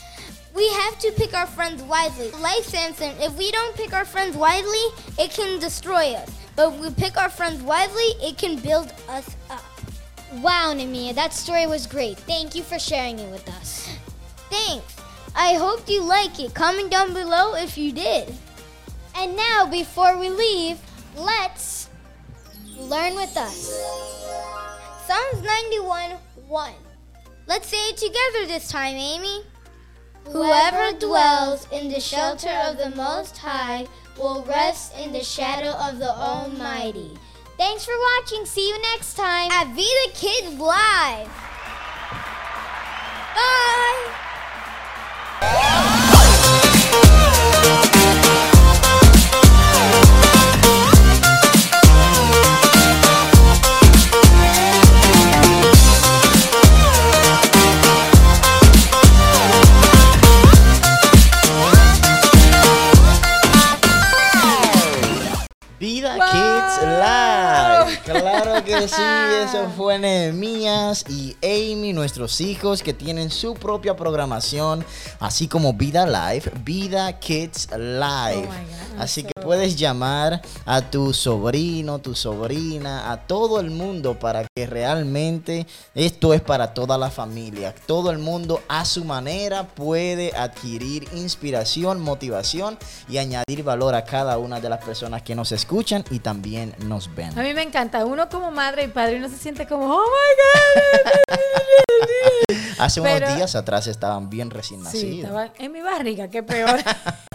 We 0.55 0.67
have 0.69 0.97
to 0.99 1.11
pick 1.11 1.35
our 1.35 1.45
friends 1.45 1.83
wisely. 1.83 2.31
Like 2.31 2.63
Samson, 2.63 3.13
if 3.19 3.37
we 3.37 3.51
don't 3.51 3.75
pick 3.75 3.93
our 3.93 4.05
friends 4.05 4.35
wisely, 4.35 4.85
it 5.19 5.29
can 5.29 5.59
destroy 5.59 6.13
us. 6.13 6.31
But 6.55 6.73
if 6.73 6.79
we 6.81 6.89
pick 6.95 7.15
our 7.15 7.29
friends 7.29 7.61
wisely, 7.61 8.09
it 8.27 8.39
can 8.39 8.57
build 8.57 8.91
us 9.07 9.35
up. 9.51 9.63
Wow, 10.41 10.73
Namia, 10.75 11.13
that 11.13 11.33
story 11.33 11.67
was 11.67 11.85
great. 11.85 12.17
Thank 12.17 12.55
you 12.55 12.63
for 12.63 12.79
sharing 12.79 13.19
it 13.19 13.31
with 13.31 13.47
us. 13.49 13.88
Thanks. 14.49 14.95
I 15.35 15.53
hope 15.53 15.87
you 15.87 16.03
like 16.03 16.39
it. 16.39 16.53
Comment 16.53 16.91
down 16.91 17.13
below 17.13 17.55
if 17.55 17.77
you 17.77 17.91
did. 17.91 18.33
And 19.15 19.35
now, 19.35 19.67
before 19.69 20.17
we 20.17 20.29
leave, 20.29 20.79
let's 21.15 21.89
learn 22.77 23.15
with 23.15 23.35
us. 23.37 23.79
Psalms 25.05 25.41
91 25.43 26.11
1. 26.47 26.73
Let's 27.47 27.67
say 27.67 27.77
it 27.89 27.97
together 27.97 28.45
this 28.45 28.69
time, 28.69 28.95
Amy. 28.95 29.41
Whoever 30.25 30.97
dwells 30.99 31.67
in 31.71 31.89
the 31.89 31.99
shelter 31.99 32.49
of 32.49 32.77
the 32.77 32.91
Most 32.95 33.37
High 33.37 33.87
will 34.17 34.43
rest 34.43 34.95
in 34.97 35.11
the 35.11 35.23
shadow 35.23 35.71
of 35.71 35.97
the 35.97 36.11
Almighty. 36.11 37.17
Thanks 37.57 37.85
for 37.85 37.93
watching. 37.97 38.45
See 38.45 38.69
you 38.69 38.81
next 38.81 39.15
time. 39.15 39.51
At 39.51 39.67
Vida 39.75 40.13
Kids 40.13 40.59
Live. 40.59 41.27
Bye. 43.35 44.28
Que 68.69 68.87
sí, 68.87 69.01
eso 69.43 69.69
fue 69.75 69.97
Nehemías 69.97 71.05
y 71.09 71.35
Amy, 71.41 71.93
nuestros 71.93 72.39
hijos 72.39 72.83
que 72.83 72.93
tienen 72.93 73.31
su 73.31 73.55
propia 73.55 73.95
programación, 73.95 74.85
así 75.19 75.47
como 75.47 75.73
Vida 75.73 76.05
Live, 76.05 76.51
Vida 76.63 77.19
Kids 77.19 77.69
Live. 77.71 78.47
Oh 78.47 78.79
así 78.99 79.23
que 79.23 79.31
puedes 79.41 79.75
llamar 79.75 80.41
a 80.65 80.81
tu 80.81 81.13
sobrino, 81.13 81.99
tu 81.99 82.13
sobrina, 82.13 83.11
a 83.11 83.25
todo 83.25 83.59
el 83.59 83.71
mundo 83.71 84.19
para 84.19 84.45
que 84.55 84.67
realmente 84.67 85.65
esto 85.95 86.33
es 86.33 86.41
para 86.41 86.73
toda 86.73 86.97
la 86.97 87.09
familia. 87.09 87.73
Todo 87.87 88.11
el 88.11 88.19
mundo 88.19 88.61
a 88.67 88.85
su 88.85 89.05
manera 89.05 89.67
puede 89.67 90.35
adquirir 90.35 91.07
inspiración, 91.15 92.01
motivación 92.01 92.77
y 93.07 93.17
añadir 93.17 93.63
valor 93.63 93.95
a 93.95 94.03
cada 94.03 94.37
una 94.37 94.59
de 94.59 94.69
las 94.69 94.83
personas 94.83 95.21
que 95.21 95.33
nos 95.33 95.51
escuchan 95.51 96.03
y 96.11 96.19
también 96.19 96.75
nos 96.79 97.13
ven. 97.15 97.37
A 97.37 97.41
mí 97.41 97.53
me 97.53 97.63
encanta. 97.63 98.05
Uno 98.05 98.29
como 98.29 98.51
madre 98.59 98.83
y 98.83 98.87
padre, 98.89 99.15
uno 99.15 99.29
se 99.29 99.37
siente 99.37 99.65
como, 99.65 99.85
oh 99.85 100.03
my 100.03 100.31
God. 100.41 101.39
Hace 102.77 103.01
Pero- 103.01 103.25
unos 103.25 103.35
días 103.37 103.55
atrás 103.55 103.87
estaban 103.87 104.29
bien 104.29 104.49
recién 104.49 104.81
Sí, 104.81 104.85
nacidos. 104.85 105.23
estaba 105.23 105.53
en 105.57 105.71
mi 105.71 105.79
barriga, 105.81 106.27
qué 106.29 106.43
peor. 106.43 106.77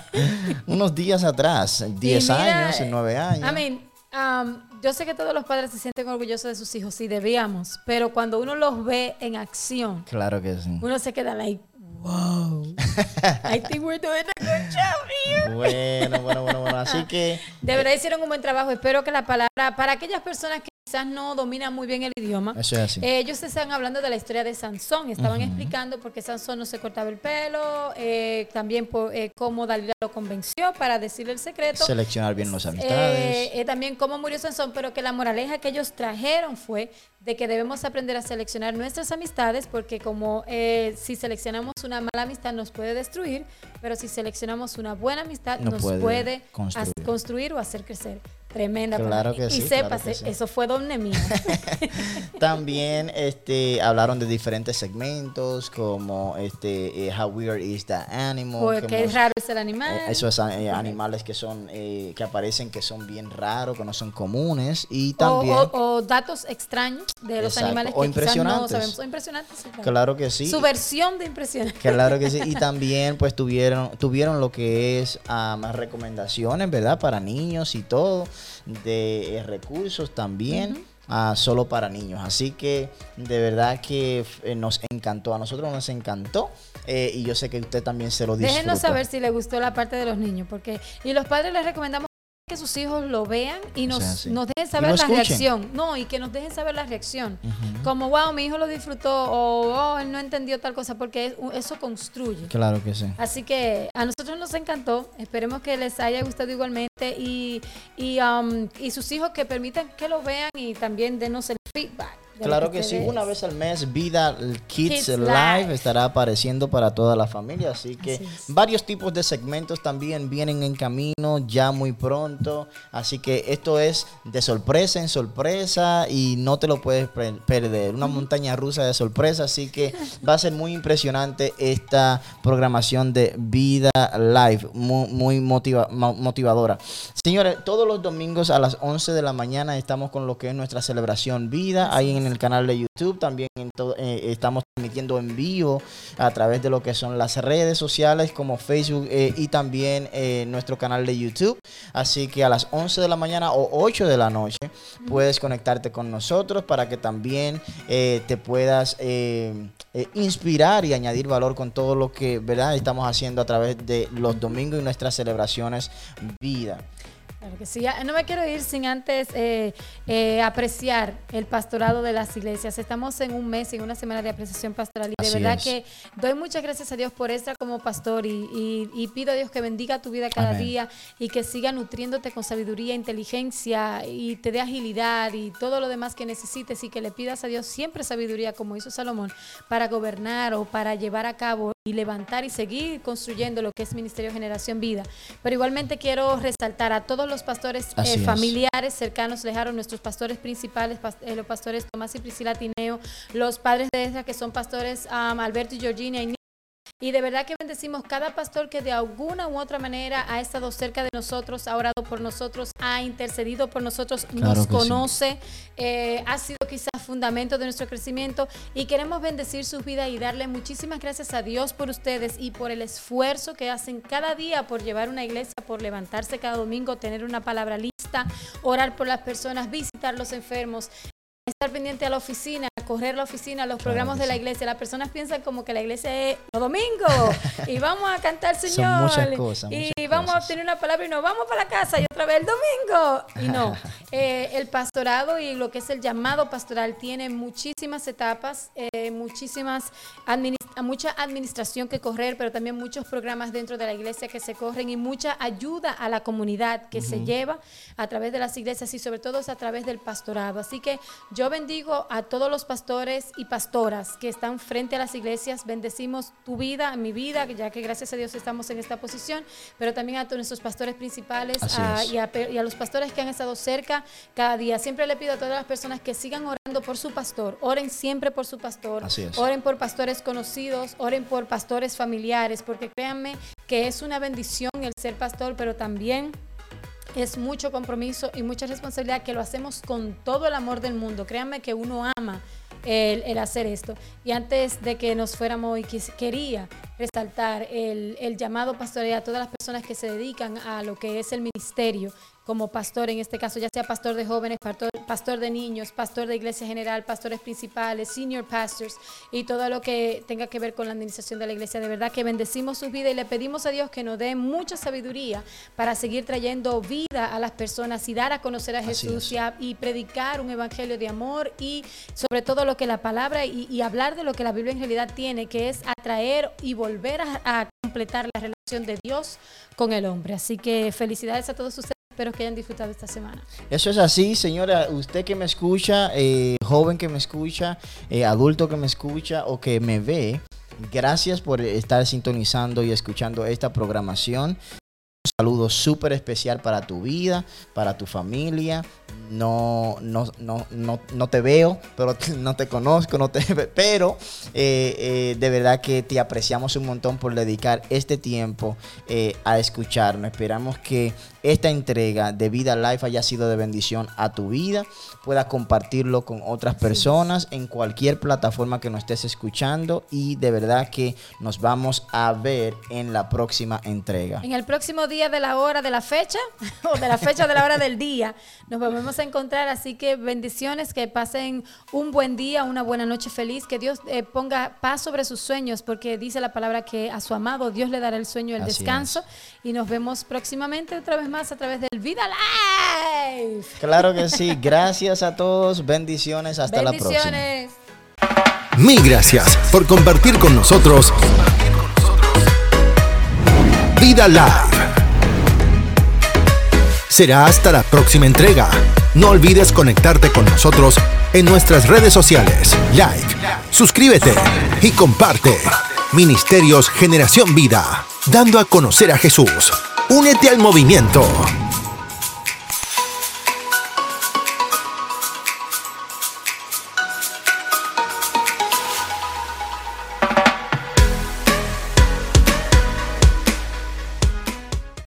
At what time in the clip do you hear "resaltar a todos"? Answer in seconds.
196.37-197.29